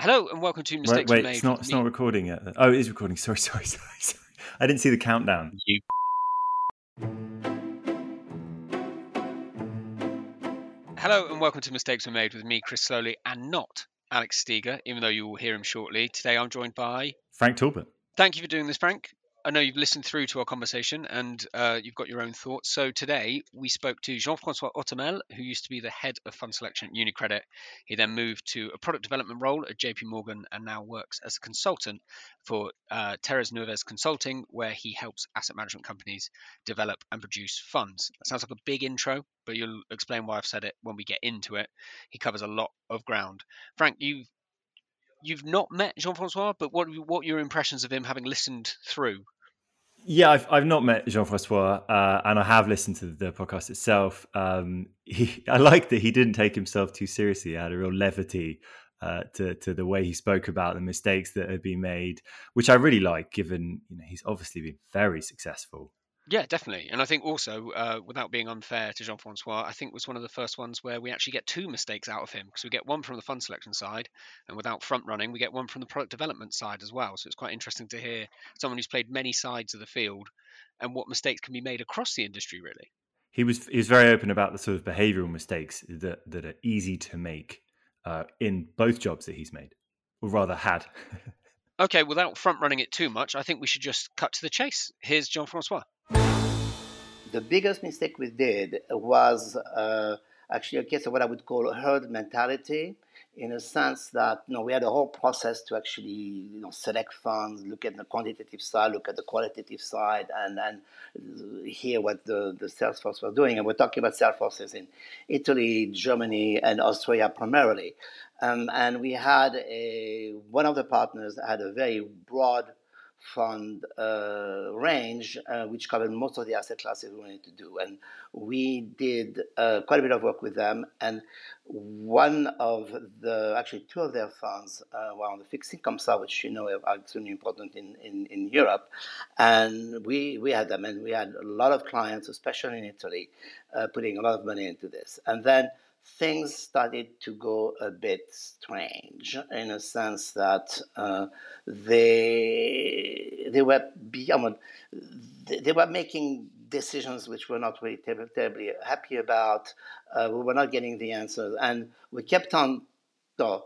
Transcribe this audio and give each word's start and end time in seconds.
Hello 0.00 0.28
and 0.28 0.40
welcome 0.40 0.62
to 0.62 0.78
Mistakes 0.78 1.10
wait, 1.10 1.18
wait 1.18 1.24
Made. 1.24 1.34
it's 1.34 1.42
not. 1.42 1.58
It's 1.58 1.68
me. 1.68 1.74
not 1.74 1.84
recording 1.84 2.24
yet. 2.24 2.40
Oh, 2.56 2.72
it 2.72 2.78
is 2.78 2.88
recording. 2.88 3.16
Sorry, 3.18 3.36
sorry, 3.36 3.66
sorry, 3.66 3.84
sorry. 3.98 4.24
I 4.58 4.66
didn't 4.66 4.80
see 4.80 4.88
the 4.88 4.96
countdown. 4.96 5.58
You. 5.66 5.80
Hello 10.96 11.28
and 11.28 11.38
welcome 11.38 11.60
to 11.60 11.70
Mistakes 11.70 12.06
Were 12.06 12.12
Made 12.12 12.32
with 12.32 12.44
me, 12.44 12.62
Chris 12.64 12.88
Sloley, 12.88 13.16
and 13.26 13.50
not 13.50 13.84
Alex 14.10 14.38
Steger, 14.38 14.80
even 14.86 15.02
though 15.02 15.08
you 15.08 15.26
will 15.26 15.36
hear 15.36 15.54
him 15.54 15.62
shortly. 15.62 16.08
Today 16.08 16.38
I'm 16.38 16.48
joined 16.48 16.74
by. 16.74 17.12
Frank 17.34 17.58
Talbot. 17.58 17.86
Thank 18.16 18.36
you 18.36 18.42
for 18.42 18.48
doing 18.48 18.66
this, 18.66 18.78
Frank. 18.78 19.10
I 19.42 19.50
know 19.50 19.60
you've 19.60 19.76
listened 19.76 20.04
through 20.04 20.26
to 20.28 20.40
our 20.40 20.44
conversation 20.44 21.06
and 21.06 21.42
uh, 21.54 21.80
you've 21.82 21.94
got 21.94 22.08
your 22.08 22.20
own 22.20 22.32
thoughts. 22.32 22.68
So 22.70 22.90
today 22.90 23.42
we 23.54 23.70
spoke 23.70 24.00
to 24.02 24.18
Jean-Francois 24.18 24.70
Otomel, 24.76 25.20
who 25.34 25.42
used 25.42 25.64
to 25.64 25.70
be 25.70 25.80
the 25.80 25.88
head 25.88 26.16
of 26.26 26.34
fund 26.34 26.54
selection 26.54 26.88
at 26.88 26.94
UniCredit. 26.94 27.40
He 27.86 27.94
then 27.94 28.10
moved 28.10 28.52
to 28.52 28.70
a 28.74 28.78
product 28.78 29.02
development 29.02 29.40
role 29.40 29.64
at 29.64 29.78
JP 29.78 30.04
Morgan 30.04 30.44
and 30.52 30.64
now 30.64 30.82
works 30.82 31.20
as 31.24 31.36
a 31.36 31.40
consultant 31.40 32.02
for 32.44 32.72
uh, 32.90 33.16
Nueves 33.22 33.84
Consulting, 33.84 34.44
where 34.50 34.72
he 34.72 34.92
helps 34.92 35.26
asset 35.34 35.56
management 35.56 35.86
companies 35.86 36.30
develop 36.66 37.02
and 37.10 37.22
produce 37.22 37.58
funds. 37.58 38.10
That 38.18 38.26
sounds 38.26 38.42
like 38.42 38.58
a 38.58 38.62
big 38.66 38.82
intro, 38.84 39.24
but 39.46 39.56
you'll 39.56 39.82
explain 39.90 40.26
why 40.26 40.36
I've 40.36 40.46
said 40.46 40.64
it 40.64 40.74
when 40.82 40.96
we 40.96 41.04
get 41.04 41.20
into 41.22 41.56
it. 41.56 41.68
He 42.10 42.18
covers 42.18 42.42
a 42.42 42.46
lot 42.46 42.72
of 42.90 43.04
ground. 43.06 43.42
Frank, 43.78 43.96
you've 44.00 44.26
you've 45.22 45.44
not 45.44 45.70
met 45.70 45.96
Jean-Francois, 45.98 46.54
but 46.58 46.72
what 46.72 46.88
what 47.06 47.24
are 47.24 47.28
your 47.28 47.38
impressions 47.38 47.84
of 47.84 47.92
him 47.92 48.04
having 48.04 48.24
listened 48.24 48.74
through? 48.86 49.24
Yeah, 50.04 50.30
I've 50.30 50.46
I've 50.50 50.66
not 50.66 50.84
met 50.84 51.06
Jean 51.06 51.24
Francois, 51.24 51.80
uh, 51.88 52.22
and 52.24 52.38
I 52.38 52.42
have 52.42 52.68
listened 52.68 52.96
to 52.96 53.06
the 53.06 53.32
podcast 53.32 53.70
itself. 53.70 54.26
Um, 54.34 54.86
he, 55.04 55.44
I 55.48 55.58
like 55.58 55.88
that 55.90 56.00
he 56.00 56.10
didn't 56.10 56.34
take 56.34 56.54
himself 56.54 56.92
too 56.92 57.06
seriously. 57.06 57.52
He 57.52 57.56
had 57.56 57.72
a 57.72 57.76
real 57.76 57.92
levity 57.92 58.60
uh, 59.02 59.24
to 59.34 59.54
to 59.56 59.74
the 59.74 59.86
way 59.86 60.04
he 60.04 60.12
spoke 60.12 60.48
about 60.48 60.74
the 60.74 60.80
mistakes 60.80 61.32
that 61.32 61.50
had 61.50 61.62
been 61.62 61.80
made, 61.80 62.22
which 62.54 62.70
I 62.70 62.74
really 62.74 63.00
like. 63.00 63.30
Given 63.32 63.82
you 63.88 63.98
know 63.98 64.04
he's 64.06 64.22
obviously 64.24 64.62
been 64.62 64.78
very 64.92 65.20
successful. 65.22 65.92
Yeah, 66.30 66.46
definitely. 66.46 66.90
And 66.90 67.02
I 67.02 67.06
think 67.06 67.24
also, 67.24 67.70
uh, 67.70 68.00
without 68.06 68.30
being 68.30 68.46
unfair 68.46 68.92
to 68.92 69.02
Jean 69.02 69.18
Francois, 69.18 69.64
I 69.66 69.72
think 69.72 69.92
was 69.92 70.06
one 70.06 70.16
of 70.16 70.22
the 70.22 70.28
first 70.28 70.58
ones 70.58 70.82
where 70.82 71.00
we 71.00 71.10
actually 71.10 71.32
get 71.32 71.44
two 71.44 71.68
mistakes 71.68 72.08
out 72.08 72.22
of 72.22 72.30
him 72.30 72.46
because 72.46 72.62
we 72.62 72.70
get 72.70 72.86
one 72.86 73.02
from 73.02 73.16
the 73.16 73.22
fund 73.22 73.42
selection 73.42 73.74
side, 73.74 74.08
and 74.46 74.56
without 74.56 74.84
front 74.84 75.04
running, 75.06 75.32
we 75.32 75.40
get 75.40 75.52
one 75.52 75.66
from 75.66 75.80
the 75.80 75.86
product 75.86 76.12
development 76.12 76.54
side 76.54 76.84
as 76.84 76.92
well. 76.92 77.16
So 77.16 77.26
it's 77.26 77.34
quite 77.34 77.52
interesting 77.52 77.88
to 77.88 77.98
hear 77.98 78.28
someone 78.60 78.78
who's 78.78 78.86
played 78.86 79.10
many 79.10 79.32
sides 79.32 79.74
of 79.74 79.80
the 79.80 79.86
field 79.86 80.28
and 80.78 80.94
what 80.94 81.08
mistakes 81.08 81.40
can 81.40 81.52
be 81.52 81.60
made 81.60 81.80
across 81.80 82.14
the 82.14 82.24
industry, 82.24 82.60
really. 82.60 82.92
He 83.32 83.42
was 83.42 83.66
he 83.66 83.78
was 83.78 83.88
very 83.88 84.10
open 84.10 84.30
about 84.30 84.52
the 84.52 84.58
sort 84.58 84.76
of 84.76 84.84
behavioural 84.84 85.30
mistakes 85.30 85.84
that 85.88 86.20
that 86.28 86.44
are 86.44 86.54
easy 86.62 86.96
to 86.98 87.16
make 87.16 87.60
uh, 88.04 88.24
in 88.38 88.68
both 88.76 89.00
jobs 89.00 89.26
that 89.26 89.34
he's 89.34 89.52
made, 89.52 89.74
or 90.22 90.28
rather 90.28 90.54
had. 90.54 90.86
Okay, 91.80 92.02
without 92.02 92.36
front 92.36 92.60
running 92.60 92.80
it 92.80 92.92
too 92.92 93.08
much, 93.08 93.34
I 93.34 93.42
think 93.42 93.58
we 93.62 93.66
should 93.66 93.80
just 93.80 94.14
cut 94.14 94.34
to 94.34 94.42
the 94.42 94.50
chase. 94.50 94.92
Here's 95.00 95.26
Jean 95.28 95.46
Francois. 95.46 95.82
The 97.32 97.40
biggest 97.40 97.82
mistake 97.82 98.18
we 98.18 98.28
did 98.28 98.80
was 98.90 99.56
uh, 99.56 100.16
actually 100.52 100.80
a 100.80 100.84
case 100.84 101.06
of 101.06 101.12
what 101.14 101.22
I 101.22 101.24
would 101.24 101.46
call 101.46 101.72
herd 101.72 102.10
mentality, 102.10 102.96
in 103.36 103.52
a 103.52 103.60
sense 103.60 104.08
that 104.08 104.42
you 104.46 104.54
know 104.54 104.62
we 104.62 104.72
had 104.72 104.82
a 104.82 104.90
whole 104.90 105.06
process 105.06 105.62
to 105.62 105.76
actually 105.76 106.10
you 106.10 106.60
know 106.60 106.70
select 106.70 107.14
funds, 107.14 107.64
look 107.64 107.84
at 107.84 107.96
the 107.96 108.04
quantitative 108.04 108.60
side, 108.60 108.92
look 108.92 109.08
at 109.08 109.16
the 109.16 109.22
qualitative 109.22 109.80
side, 109.80 110.26
and 110.36 110.58
and 110.58 111.66
hear 111.66 112.00
what 112.00 112.24
the 112.24 112.56
the 112.58 112.68
sales 112.68 113.00
force 113.00 113.22
was 113.22 113.34
doing. 113.34 113.56
And 113.56 113.66
we're 113.66 113.74
talking 113.74 114.02
about 114.02 114.16
sales 114.16 114.36
forces 114.38 114.74
in 114.74 114.88
Italy, 115.28 115.86
Germany, 115.86 116.62
and 116.62 116.80
Australia 116.80 117.28
primarily. 117.28 117.94
Um, 118.42 118.70
and 118.72 119.00
we 119.00 119.12
had 119.12 119.54
a 119.54 120.34
one 120.50 120.66
of 120.66 120.74
the 120.74 120.84
partners 120.84 121.38
had 121.46 121.60
a 121.60 121.72
very 121.72 122.00
broad 122.00 122.66
fund 123.20 123.84
uh, 123.98 124.70
range, 124.72 125.38
uh, 125.46 125.66
which 125.66 125.88
covered 125.88 126.10
most 126.10 126.38
of 126.38 126.46
the 126.46 126.54
asset 126.54 126.78
classes 126.78 127.12
we 127.12 127.20
wanted 127.20 127.44
to 127.44 127.50
do. 127.50 127.78
And 127.78 127.98
we 128.32 128.80
did 128.80 129.40
uh, 129.56 129.82
quite 129.86 130.00
a 130.00 130.02
bit 130.02 130.12
of 130.12 130.22
work 130.22 130.42
with 130.42 130.54
them. 130.54 130.86
And 131.00 131.22
one 131.64 132.46
of 132.58 132.90
the, 133.20 133.54
actually, 133.56 133.86
two 133.92 134.00
of 134.00 134.12
their 134.12 134.28
funds 134.28 134.82
uh, 134.92 135.10
were 135.16 135.26
on 135.26 135.38
the 135.38 135.44
fixed 135.44 135.72
income 135.74 135.98
side, 135.98 136.20
which 136.20 136.42
you 136.42 136.50
know 136.50 136.68
are 136.84 136.96
extremely 136.96 137.30
important 137.30 137.76
in, 137.76 137.96
in, 138.02 138.26
in 138.26 138.48
Europe. 138.48 138.88
And 139.38 140.04
we, 140.04 140.38
we 140.38 140.50
had 140.52 140.68
them, 140.68 140.84
and 140.84 141.02
we 141.02 141.10
had 141.10 141.34
a 141.34 141.46
lot 141.46 141.72
of 141.72 141.84
clients, 141.84 142.28
especially 142.28 142.78
in 142.78 142.84
Italy, 142.84 143.28
uh, 143.76 143.86
putting 143.88 144.18
a 144.18 144.22
lot 144.22 144.40
of 144.40 144.46
money 144.46 144.66
into 144.66 144.88
this. 144.88 145.20
And 145.26 145.44
then 145.44 145.70
things 146.04 146.54
started 146.54 147.20
to 147.20 147.34
go 147.34 147.74
a 147.80 147.90
bit 147.90 148.20
strange 148.30 149.36
in 149.50 149.70
a 149.70 149.80
sense 149.80 150.32
that 150.32 150.80
uh, 150.96 151.26
they 151.66 153.48
they 153.52 153.62
were 153.62 153.82
beyond 154.10 154.56
they 155.46 155.72
were 155.72 155.86
making 155.86 156.48
decisions 156.68 157.28
which 157.28 157.48
we're 157.48 157.58
not 157.58 157.82
really 157.82 157.96
ter- 157.96 158.28
terribly 158.34 158.70
happy 158.84 159.16
about. 159.16 159.74
Uh, 160.14 160.28
we 160.32 160.40
were 160.40 160.54
not 160.54 160.70
getting 160.70 160.98
the 160.98 161.12
answers, 161.12 161.56
and 161.60 161.90
we 162.12 162.22
kept 162.22 162.54
on 162.54 162.82
know, 163.40 163.64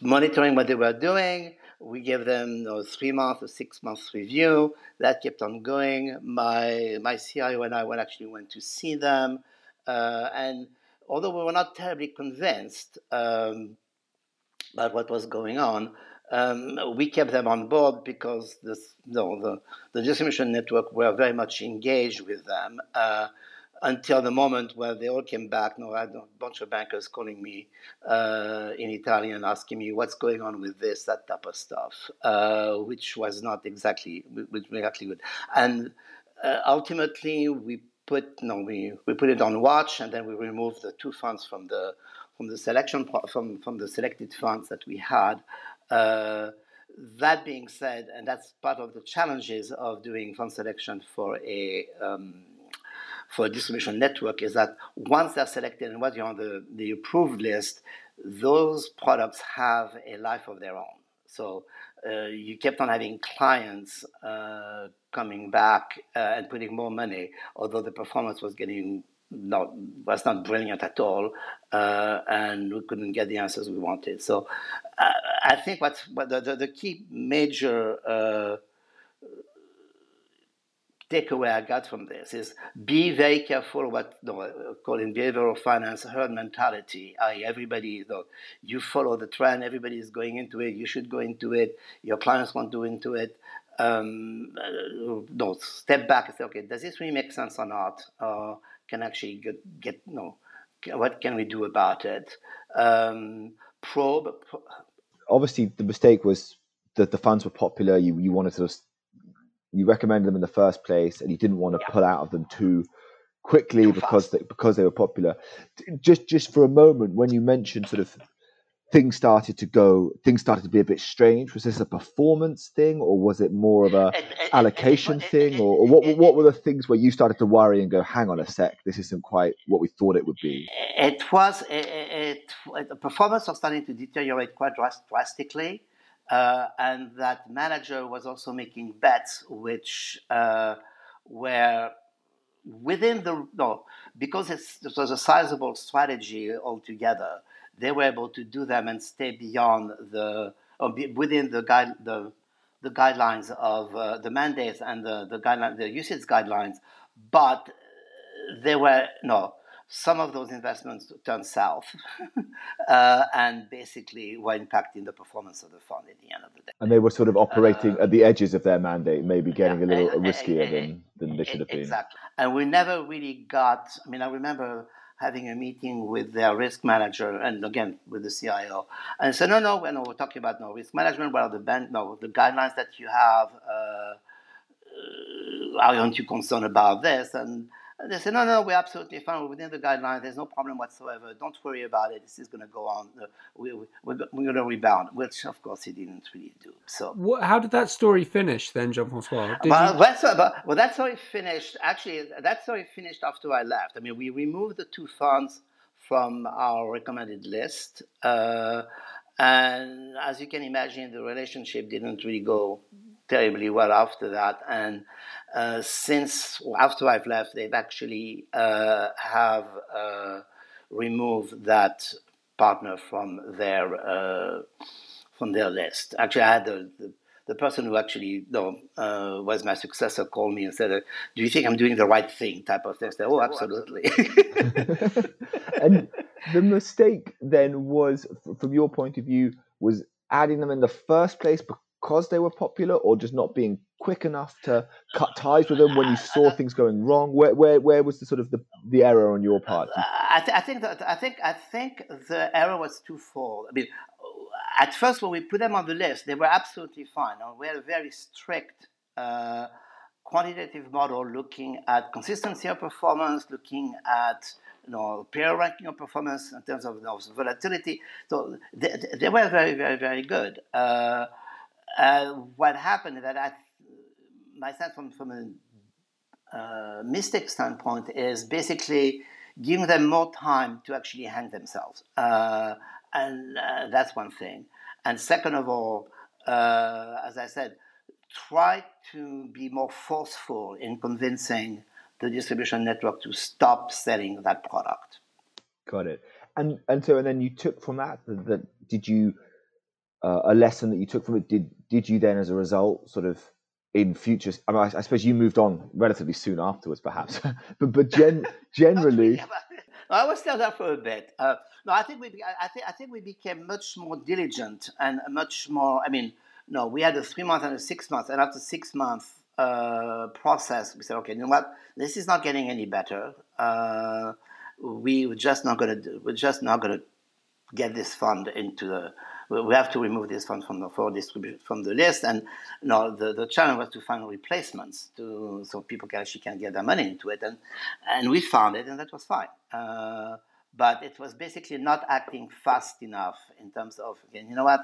monitoring 0.00 0.54
what 0.54 0.66
they 0.66 0.74
were 0.74 0.92
doing. 0.92 1.54
We 1.78 2.00
gave 2.00 2.24
them 2.24 2.56
you 2.58 2.64
know, 2.64 2.82
three 2.82 3.12
month 3.12 3.42
or 3.42 3.48
six 3.48 3.82
months 3.82 4.14
review. 4.14 4.74
That 4.98 5.22
kept 5.22 5.42
on 5.42 5.62
going. 5.62 6.16
My 6.22 6.98
my 7.02 7.16
CIO 7.16 7.62
and 7.62 7.74
I 7.74 7.84
went 7.84 8.00
actually 8.00 8.26
went 8.26 8.50
to 8.50 8.60
see 8.60 8.94
them, 8.94 9.40
uh, 9.86 10.28
and 10.34 10.68
although 11.08 11.36
we 11.36 11.44
were 11.44 11.52
not 11.52 11.74
terribly 11.74 12.08
convinced 12.08 12.98
um, 13.10 13.76
about 14.74 14.94
what 14.94 15.10
was 15.10 15.26
going 15.26 15.58
on, 15.58 15.92
um, 16.30 16.78
we 16.96 17.10
kept 17.10 17.30
them 17.30 17.46
on 17.46 17.68
board 17.68 18.04
because 18.04 18.56
this, 18.62 18.94
the, 19.06 19.60
the 19.92 20.02
distribution 20.02 20.50
network 20.50 20.92
were 20.92 21.12
very 21.14 21.34
much 21.34 21.60
engaged 21.60 22.22
with 22.26 22.44
them 22.46 22.80
uh, 22.94 23.28
until 23.82 24.22
the 24.22 24.30
moment 24.30 24.72
where 24.74 24.94
they 24.94 25.08
all 25.08 25.22
came 25.22 25.48
back. 25.48 25.78
No, 25.78 25.92
I 25.92 26.00
had 26.00 26.10
a 26.10 26.22
bunch 26.38 26.62
of 26.62 26.70
bankers 26.70 27.06
calling 27.06 27.42
me 27.42 27.68
uh, 28.08 28.70
in 28.78 28.90
Italian 28.90 29.44
asking 29.44 29.78
me 29.78 29.92
what's 29.92 30.14
going 30.14 30.40
on 30.40 30.60
with 30.60 30.78
this, 30.78 31.04
that 31.04 31.26
type 31.26 31.44
of 31.44 31.54
stuff, 31.54 32.10
uh, 32.22 32.76
which 32.76 33.16
was 33.16 33.42
not 33.42 33.66
exactly, 33.66 34.24
which 34.32 34.48
was 34.70 34.78
exactly 34.78 35.08
good. 35.08 35.20
And 35.54 35.92
uh, 36.42 36.60
ultimately, 36.64 37.48
we 37.48 37.82
put 38.06 38.42
no, 38.42 38.62
we, 38.62 38.92
we 39.06 39.14
put 39.14 39.30
it 39.30 39.40
on 39.40 39.60
watch, 39.60 40.00
and 40.00 40.12
then 40.12 40.26
we 40.26 40.34
remove 40.34 40.80
the 40.80 40.92
two 40.92 41.12
funds 41.12 41.44
from 41.44 41.66
the 41.68 41.94
from 42.36 42.48
the 42.48 42.58
selection 42.58 43.08
from 43.30 43.58
from 43.58 43.78
the 43.78 43.88
selected 43.88 44.32
funds 44.34 44.68
that 44.68 44.86
we 44.86 44.96
had. 44.96 45.42
Uh, 45.90 46.50
that 47.18 47.44
being 47.44 47.68
said, 47.68 48.08
and 48.14 48.26
that's 48.26 48.54
part 48.62 48.78
of 48.78 48.92
the 48.94 49.00
challenges 49.00 49.72
of 49.72 50.02
doing 50.02 50.34
fund 50.34 50.52
selection 50.52 51.02
for 51.14 51.38
a 51.38 51.86
um, 52.00 52.44
for 53.28 53.46
a 53.46 53.48
distribution 53.48 53.98
network 53.98 54.42
is 54.42 54.52
that 54.54 54.76
once 54.94 55.32
they're 55.32 55.46
selected 55.46 55.90
and 55.90 56.00
once 56.00 56.14
you're 56.14 56.26
on 56.26 56.36
the, 56.36 56.64
the 56.76 56.90
approved 56.90 57.40
list, 57.40 57.80
those 58.22 58.90
products 59.02 59.40
have 59.56 59.96
a 60.06 60.18
life 60.18 60.48
of 60.48 60.60
their 60.60 60.76
own. 60.76 60.98
So 61.26 61.64
uh, 62.08 62.26
you 62.26 62.58
kept 62.58 62.80
on 62.80 62.88
having 62.88 63.18
clients 63.18 64.04
uh, 64.22 64.88
coming 65.12 65.50
back 65.50 66.00
uh, 66.16 66.34
and 66.36 66.50
putting 66.50 66.74
more 66.74 66.90
money, 66.90 67.30
although 67.56 67.82
the 67.82 67.92
performance 67.92 68.42
was 68.42 68.54
getting 68.54 69.04
not 69.30 69.74
was 70.04 70.24
not 70.24 70.44
brilliant 70.44 70.82
at 70.82 71.00
all, 71.00 71.30
uh, 71.72 72.18
and 72.28 72.72
we 72.72 72.80
couldn't 72.82 73.12
get 73.12 73.28
the 73.28 73.38
answers 73.38 73.70
we 73.70 73.78
wanted. 73.78 74.20
So 74.20 74.46
uh, 74.98 75.10
I 75.42 75.56
think 75.56 75.80
what's 75.80 76.06
what 76.08 76.28
the, 76.28 76.40
the, 76.40 76.56
the 76.56 76.68
key 76.68 77.04
major 77.10 77.96
uh, 81.12 81.20
takeaway 81.20 81.52
I 81.52 81.60
got 81.60 81.86
from 81.86 82.06
this 82.06 82.34
is 82.34 82.54
be 82.84 83.10
very 83.10 83.40
careful 83.40 83.90
what 83.90 84.18
you 84.22 84.32
know, 84.32 84.74
call 84.84 85.00
in 85.00 85.14
behavioral 85.14 85.58
finance 85.58 86.04
herd 86.04 86.30
mentality. 86.30 87.14
I, 87.20 87.42
everybody, 87.44 87.88
you, 87.88 88.04
know, 88.08 88.24
you 88.62 88.80
follow 88.80 89.16
the 89.16 89.26
trend, 89.26 89.64
everybody 89.64 89.98
is 89.98 90.10
going 90.10 90.36
into 90.36 90.60
it, 90.60 90.74
you 90.74 90.86
should 90.86 91.08
go 91.08 91.18
into 91.18 91.54
it, 91.54 91.78
your 92.02 92.16
clients 92.16 92.54
want 92.54 92.72
to 92.72 92.84
into 92.84 93.14
it. 93.14 93.36
Um, 93.78 94.52
no, 95.30 95.56
step 95.60 96.06
back 96.06 96.28
and 96.28 96.36
say, 96.36 96.44
okay, 96.44 96.62
does 96.62 96.82
this 96.82 97.00
really 97.00 97.12
make 97.12 97.32
sense 97.32 97.58
or 97.58 97.66
not? 97.66 98.04
Uh, 98.20 98.56
can 98.88 99.02
actually 99.02 99.36
get, 99.36 99.80
get 99.80 100.00
no, 100.06 100.36
what 100.86 101.20
can 101.20 101.34
we 101.34 101.44
do 101.44 101.64
about 101.64 102.04
it? 102.04 102.36
Um, 102.76 103.52
probe. 103.80 104.34
Obviously, 105.28 105.72
the 105.76 105.84
mistake 105.84 106.24
was 106.24 106.56
that 106.96 107.10
the 107.10 107.18
funds 107.18 107.44
were 107.44 107.50
popular. 107.50 107.96
You 107.96 108.18
you 108.18 108.32
wanted 108.32 108.52
to 108.54 108.68
you 109.72 109.86
recommended 109.86 110.26
them 110.28 110.34
in 110.34 110.40
the 110.40 110.46
first 110.48 110.84
place, 110.84 111.20
and 111.20 111.30
you 111.30 111.38
didn't 111.38 111.58
want 111.58 111.74
to 111.74 111.80
Yeah. 111.80 111.92
pull 111.92 112.04
out 112.04 112.20
of 112.20 112.30
them 112.30 112.44
too 112.50 112.84
quickly 113.42 113.84
Too 113.84 113.92
because 113.92 114.26
fast. 114.26 114.32
they, 114.32 114.38
because 114.46 114.76
they 114.76 114.84
were 114.84 114.90
popular. 114.90 115.34
Just 116.00 116.28
just 116.28 116.52
for 116.52 116.64
a 116.64 116.68
moment, 116.68 117.14
when 117.14 117.32
you 117.32 117.40
mentioned 117.40 117.88
sort 117.88 118.00
of 118.00 118.16
things 118.92 119.16
started 119.16 119.56
to 119.56 119.64
go, 119.64 120.10
things 120.22 120.42
started 120.42 120.62
to 120.62 120.68
be 120.68 120.78
a 120.78 120.84
bit 120.84 121.00
strange. 121.00 121.54
Was 121.54 121.64
this 121.64 121.80
a 121.80 121.86
performance 121.86 122.68
thing, 122.76 123.00
or 123.00 123.18
was 123.18 123.40
it 123.40 123.50
more 123.50 123.86
of 123.86 123.94
a 123.94 124.12
allocation 124.52 125.18
thing, 125.18 125.58
or, 125.58 125.78
or 125.78 125.86
what 125.86 126.16
what 126.18 126.34
were 126.36 126.42
the 126.44 126.52
things 126.52 126.88
where 126.88 126.98
you 126.98 127.10
started 127.10 127.38
to 127.38 127.46
worry 127.46 127.80
and 127.82 127.90
go, 127.90 128.02
hang 128.02 128.28
on 128.28 128.38
a 128.38 128.46
sec, 128.46 128.76
this 128.84 128.98
isn't 128.98 129.22
quite 129.22 129.54
what 129.66 129.80
we 129.80 129.88
thought 129.88 130.16
it 130.16 130.26
would 130.26 130.36
be? 130.42 130.68
It 130.98 131.22
was 131.32 131.64
it, 131.70 132.52
the 132.88 132.96
performance 132.96 133.48
was 133.48 133.56
starting 133.56 133.86
to 133.86 133.94
deteriorate 133.94 134.54
quite 134.54 134.72
drastically, 135.08 135.82
uh, 136.32 136.68
and 136.78 137.10
that 137.18 137.50
manager 137.50 138.06
was 138.06 138.24
also 138.24 138.52
making 138.54 138.92
bets 138.92 139.44
which 139.50 140.18
uh, 140.30 140.76
were 141.28 141.90
within 142.64 143.22
the 143.22 143.46
no 143.54 143.84
because 144.16 144.48
it 144.50 144.60
was 144.96 145.10
a 145.10 145.18
sizable 145.18 145.74
strategy 145.74 146.50
altogether. 146.56 147.42
They 147.78 147.92
were 147.92 148.04
able 148.04 148.30
to 148.30 148.44
do 148.44 148.64
them 148.64 148.88
and 148.88 149.02
stay 149.02 149.32
beyond 149.32 149.90
the 150.10 150.54
be 150.96 151.08
within 151.08 151.50
the 151.50 151.62
guide 151.62 151.92
the 152.02 152.32
the 152.80 152.90
guidelines 152.90 153.50
of 153.50 153.94
uh, 153.94 154.18
the 154.18 154.30
mandates 154.30 154.80
and 154.80 155.04
the 155.04 155.26
the 155.26 155.38
guideline 155.38 155.76
the 155.76 155.90
usage 155.90 156.22
guidelines, 156.22 156.76
but 157.30 157.68
they 158.64 158.76
were 158.76 159.04
no 159.22 159.54
some 159.94 160.20
of 160.20 160.32
those 160.32 160.50
investments 160.50 161.12
turned 161.22 161.44
south 161.44 161.84
uh, 162.88 163.24
and 163.34 163.68
basically 163.68 164.38
were 164.38 164.58
impacting 164.58 165.04
the 165.04 165.12
performance 165.12 165.62
of 165.62 165.70
the 165.70 165.78
fund 165.78 166.04
at 166.08 166.18
the 166.22 166.34
end 166.34 166.42
of 166.44 166.50
the 166.54 166.62
day. 166.62 166.72
And 166.80 166.90
they 166.90 166.98
were 166.98 167.10
sort 167.10 167.28
of 167.28 167.36
operating 167.36 167.98
uh, 167.98 168.04
at 168.04 168.10
the 168.10 168.24
edges 168.24 168.54
of 168.54 168.62
their 168.62 168.78
mandate, 168.78 169.22
maybe 169.22 169.52
getting 169.52 169.80
yeah, 169.80 169.84
a 169.84 169.88
little 169.88 170.20
riskier 170.20 170.70
than, 170.70 171.04
than 171.18 171.36
they 171.36 171.44
should 171.44 171.60
have 171.60 171.68
been. 171.68 171.80
Exactly. 171.80 172.18
And 172.38 172.54
we 172.54 172.64
never 172.64 173.04
really 173.04 173.44
got, 173.46 173.90
I 174.06 174.08
mean, 174.08 174.22
I 174.22 174.30
remember 174.30 174.86
having 175.16 175.50
a 175.50 175.54
meeting 175.54 176.06
with 176.06 176.32
their 176.32 176.56
risk 176.56 176.84
manager 176.84 177.36
and 177.36 177.62
again 177.62 177.98
with 178.08 178.22
the 178.22 178.30
CIO 178.30 178.86
and 179.20 179.34
said, 179.34 179.50
no, 179.50 179.58
no, 179.58 179.78
no, 179.78 180.04
we're 180.06 180.14
talking 180.14 180.40
about 180.40 180.58
no 180.58 180.72
risk 180.72 180.94
management. 180.94 181.34
What 181.34 181.42
are 181.42 181.50
the 181.50 181.58
band, 181.58 181.92
no, 181.92 182.16
the 182.18 182.28
guidelines 182.28 182.76
that 182.76 182.98
you 182.98 183.08
have? 183.08 183.48
Uh, 183.70 184.14
uh 185.78 185.98
aren't 185.98 186.18
you 186.18 186.24
concerned 186.24 186.64
about 186.64 187.02
this? 187.02 187.34
And 187.34 187.68
they 188.08 188.18
said, 188.18 188.32
no, 188.32 188.44
no, 188.44 188.62
we're 188.62 188.72
absolutely 188.72 189.20
fine. 189.20 189.42
We're 189.42 189.48
within 189.48 189.70
the 189.70 189.78
guidelines. 189.78 190.22
There's 190.22 190.36
no 190.36 190.46
problem 190.46 190.78
whatsoever. 190.78 191.32
Don't 191.38 191.56
worry 191.62 191.84
about 191.84 192.12
it. 192.12 192.22
This 192.22 192.38
is 192.38 192.48
going 192.48 192.62
to 192.62 192.66
go 192.66 192.86
on. 192.86 193.08
We, 193.56 193.72
we, 193.72 193.86
we're, 194.04 194.18
we're 194.32 194.44
going 194.44 194.56
to 194.56 194.64
rebound, 194.64 195.10
which 195.12 195.44
of 195.44 195.60
course 195.62 195.84
he 195.84 195.92
didn't 195.92 196.28
really 196.34 196.52
do. 196.62 196.72
So, 196.86 197.12
what, 197.14 197.42
how 197.42 197.58
did 197.58 197.70
that 197.72 197.90
story 197.90 198.24
finish 198.24 198.70
then, 198.70 198.92
Jean 198.92 199.08
Francois? 199.08 199.56
Well, 199.64 199.92
you... 199.94 199.98
that's, 199.98 200.22
well, 200.22 200.76
that 200.76 200.94
story 200.94 201.16
finished. 201.16 201.76
Actually, 201.82 202.28
that 202.40 202.62
story 202.62 202.86
finished 202.94 203.22
after 203.22 203.52
I 203.52 203.62
left. 203.62 203.96
I 203.96 204.00
mean, 204.00 204.16
we 204.16 204.30
removed 204.30 204.78
the 204.78 204.86
two 204.86 205.06
funds 205.06 205.60
from 206.08 206.46
our 206.46 206.90
recommended 206.90 207.46
list. 207.46 208.02
Uh, 208.22 208.82
and 209.38 210.16
as 210.22 210.40
you 210.40 210.46
can 210.46 210.62
imagine, 210.62 211.12
the 211.12 211.22
relationship 211.22 211.88
didn't 211.88 212.24
really 212.24 212.40
go 212.40 212.80
terribly 213.28 213.70
well 213.70 213.92
after 213.92 214.30
that. 214.30 214.58
And 214.68 215.04
uh, 215.54 215.82
since 215.82 216.62
after 216.78 217.08
I've 217.08 217.26
left, 217.26 217.54
they've 217.54 217.74
actually 217.74 218.46
uh, 218.52 219.08
have 219.16 219.66
uh, 219.94 220.40
removed 220.90 221.64
that 221.64 222.12
partner 222.56 222.96
from 222.96 223.40
their 223.58 223.94
uh, 223.94 224.62
from 225.38 225.52
their 225.52 225.70
list. 225.70 226.14
Actually, 226.18 226.42
I 226.42 226.52
had 226.54 226.64
the, 226.64 226.90
the, 226.98 227.12
the 227.48 227.54
person 227.54 227.84
who 227.86 227.96
actually 227.96 228.44
no, 228.50 228.78
uh, 228.96 229.40
was 229.42 229.64
my 229.64 229.74
successor 229.74 230.24
called 230.24 230.54
me 230.54 230.64
and 230.64 230.74
said, 230.74 231.02
"Do 231.36 231.42
you 231.42 231.50
think 231.50 231.66
I'm 231.66 231.76
doing 231.76 231.96
the 231.96 232.06
right 232.06 232.30
thing?" 232.30 232.62
Type 232.62 232.86
of 232.86 232.98
thing. 232.98 233.08
I 233.08 233.10
said, 233.10 233.26
"Oh, 233.28 233.40
absolutely." 233.40 234.02
and 235.82 236.08
the 236.52 236.62
mistake 236.62 237.34
then 237.40 237.86
was, 237.86 238.26
from 238.58 238.72
your 238.72 238.88
point 238.88 239.18
of 239.18 239.24
view, 239.24 239.52
was 239.80 240.02
adding 240.30 240.60
them 240.60 240.70
in 240.70 240.80
the 240.80 240.88
first 240.88 241.40
place 241.40 241.60
because 241.60 242.28
they 242.28 242.38
were 242.38 242.50
popular, 242.50 242.94
or 242.94 243.16
just 243.16 243.34
not 243.34 243.54
being 243.54 243.78
quick 244.02 244.24
enough 244.24 244.54
to 244.62 244.86
cut 245.14 245.30
ties 245.36 245.68
with 245.68 245.78
them 245.78 245.94
when 245.94 246.08
you 246.08 246.16
saw 246.16 246.50
things 246.50 246.74
going 246.74 247.04
wrong? 247.04 247.32
Where 247.32 247.54
where 247.54 247.80
where 247.80 248.02
was 248.02 248.18
the 248.20 248.26
sort 248.26 248.40
of 248.40 248.50
the, 248.50 248.60
the 248.88 249.04
error 249.04 249.32
on 249.32 249.42
your 249.42 249.60
part? 249.60 249.88
I, 249.96 250.40
th- 250.44 250.56
I 250.56 250.60
think 250.60 250.82
that 250.82 251.00
I 251.14 251.14
think 251.14 251.36
I 251.42 251.52
think 251.52 252.02
the 252.28 252.50
error 252.56 252.76
was 252.76 253.00
twofold. 253.06 253.66
I 253.70 253.72
mean, 253.72 253.86
at 254.80 254.92
first 254.94 255.22
when 255.22 255.30
we 255.30 255.40
put 255.40 255.60
them 255.60 255.74
on 255.74 255.86
the 255.86 255.94
list, 255.94 256.26
they 256.26 256.34
were 256.34 256.52
absolutely 256.60 257.06
fine. 257.14 257.36
We 257.58 257.66
had 257.68 257.76
a 257.76 257.82
very 257.82 258.10
strict. 258.10 258.88
Uh, 259.16 259.66
quantitative 260.24 260.90
model 260.90 261.26
looking 261.26 261.78
at 261.86 262.10
consistency 262.10 262.66
of 262.66 262.78
performance, 262.80 263.44
looking 263.50 263.92
at 264.06 264.42
you 264.86 264.92
know, 264.92 265.26
peer 265.30 265.54
ranking 265.56 265.86
of 265.86 265.96
performance 265.96 266.52
in 266.52 266.62
terms 266.62 266.84
of 266.84 266.96
you 266.96 267.02
know, 267.02 267.18
volatility. 267.36 268.00
So 268.28 268.56
they, 268.72 268.94
they, 269.20 269.28
were 269.28 269.48
very, 269.48 269.74
very, 269.74 269.96
very 269.96 270.22
good. 270.22 270.60
Uh, 270.72 271.26
uh, 271.98 272.32
what 272.56 272.76
happened 272.76 273.18
is 273.18 273.22
that 273.22 273.36
I 273.36 273.52
my 274.62 274.72
sense 274.72 274.94
from, 274.94 275.10
from 275.10 275.30
a 275.32 276.56
uh, 276.56 277.02
mystic 277.04 277.50
standpoint 277.50 278.06
is 278.14 278.44
basically 278.44 279.22
giving 279.60 279.86
them 279.86 280.06
more 280.06 280.32
time 280.32 280.80
to 280.86 280.94
actually 280.94 281.24
hang 281.24 281.50
themselves. 281.50 282.04
Uh, 282.16 282.74
and 283.12 283.58
uh, 283.58 283.88
that's 283.90 284.14
one 284.14 284.30
thing. 284.30 284.66
And 285.04 285.20
second 285.20 285.56
of 285.56 285.68
all, 285.68 286.08
uh, 286.46 287.16
as 287.26 287.36
I 287.36 287.48
said, 287.48 287.74
try 288.48 288.84
to 289.12 289.48
be 289.52 289.68
more 289.68 289.90
forceful 289.90 290.76
in 290.80 290.98
convincing 291.00 291.82
the 292.20 292.30
distribution 292.30 292.84
network 292.84 293.20
to 293.22 293.32
stop 293.32 293.90
selling 293.90 294.42
that 294.44 294.62
product. 294.70 295.18
Got 295.90 296.06
it. 296.06 296.20
And 296.56 296.78
and 296.86 297.04
so 297.04 297.16
and 297.16 297.26
then 297.26 297.40
you 297.40 297.50
took 297.50 297.82
from 297.82 297.96
that 297.96 298.20
that 298.26 298.62
did 298.88 299.08
you 299.08 299.34
uh, 300.22 300.42
a 300.44 300.54
lesson 300.54 300.90
that 300.90 300.98
you 300.98 301.06
took 301.06 301.24
from 301.24 301.36
it 301.36 301.48
did 301.48 301.70
did 301.88 302.08
you 302.08 302.18
then 302.18 302.36
as 302.36 302.50
a 302.50 302.54
result 302.54 303.08
sort 303.08 303.24
of 303.24 303.38
in 303.94 304.14
future. 304.14 304.52
I, 304.66 304.72
mean, 304.72 304.80
I, 304.80 304.98
I, 304.98 305.00
suppose 305.00 305.24
you 305.24 305.34
moved 305.34 305.58
on 305.58 305.90
relatively 305.94 306.32
soon 306.32 306.58
afterwards, 306.58 307.00
perhaps, 307.00 307.40
but 307.78 307.92
but 307.92 308.10
gen, 308.10 308.46
generally. 308.72 309.42
I 310.10 310.26
was 310.26 310.40
still 310.40 310.58
there 310.58 310.72
for 310.72 310.92
a 310.92 310.96
bit. 310.96 311.32
Uh, 311.38 311.54
no, 311.86 311.92
I 311.92 312.02
think 312.02 312.20
we. 312.20 312.42
I 312.60 312.68
think 312.68 312.86
I 312.86 312.92
think 312.92 313.10
we 313.10 313.20
became 313.20 313.66
much 313.66 313.96
more 313.96 314.16
diligent 314.16 314.90
and 315.00 315.20
much 315.30 315.68
more. 315.70 316.02
I 316.04 316.10
mean, 316.10 316.34
no, 316.68 316.86
we 316.86 317.02
had 317.02 317.16
a 317.16 317.22
three 317.22 317.44
month 317.44 317.64
and 317.64 317.74
a 317.74 317.78
six 317.78 318.10
month, 318.10 318.28
and 318.28 318.40
after 318.40 318.58
six 318.58 318.94
month 318.94 319.30
uh, 319.58 320.28
process, 320.28 320.94
we 320.94 321.02
said, 321.02 321.16
okay, 321.18 321.32
you 321.32 321.38
know 321.38 321.48
what, 321.48 321.74
this 321.96 322.16
is 322.16 322.26
not 322.26 322.42
getting 322.42 322.68
any 322.68 322.86
better. 322.86 323.32
Uh, 323.58 324.32
we 324.82 325.26
were 325.26 325.34
just 325.34 325.64
not 325.64 325.78
gonna. 325.78 325.96
We're 326.22 326.34
just 326.34 326.62
not 326.62 326.80
gonna 326.80 327.00
get 327.74 327.94
this 327.94 328.14
fund 328.14 328.48
into 328.48 328.86
the 328.86 329.14
we 329.60 329.74
have 329.74 329.90
to 329.92 330.00
remove 330.00 330.28
this 330.28 330.44
fund 330.44 330.64
from 330.64 330.80
the 330.80 330.88
for 330.88 331.10
distribution 331.10 331.58
from 331.64 331.82
the 331.82 331.94
list. 331.94 332.24
And 332.24 332.42
you 332.80 332.88
know, 332.88 333.14
the, 333.14 333.32
the 333.32 333.46
challenge 333.46 333.78
was 333.78 333.88
to 333.90 334.00
find 334.00 334.26
replacements 334.26 335.10
to 335.16 335.64
so 335.64 335.82
people 335.82 336.08
can 336.08 336.20
actually 336.20 336.40
can 336.40 336.58
get 336.58 336.72
their 336.72 336.82
money 336.82 337.08
into 337.08 337.28
it. 337.28 337.42
And 337.42 337.58
and 338.08 338.30
we 338.30 338.40
found 338.40 338.76
it, 338.76 338.86
and 338.86 338.98
that 338.98 339.12
was 339.12 339.24
fine. 339.24 339.48
Uh, 339.72 340.36
but 340.76 341.02
it 341.02 341.18
was 341.18 341.34
basically 341.34 341.78
not 341.78 342.04
acting 342.08 342.48
fast 342.64 343.02
enough 343.02 343.36
in 343.60 343.70
terms 343.70 343.98
of 343.98 344.16
again, 344.30 344.48
you 344.48 344.56
know 344.56 344.64
what, 344.64 344.80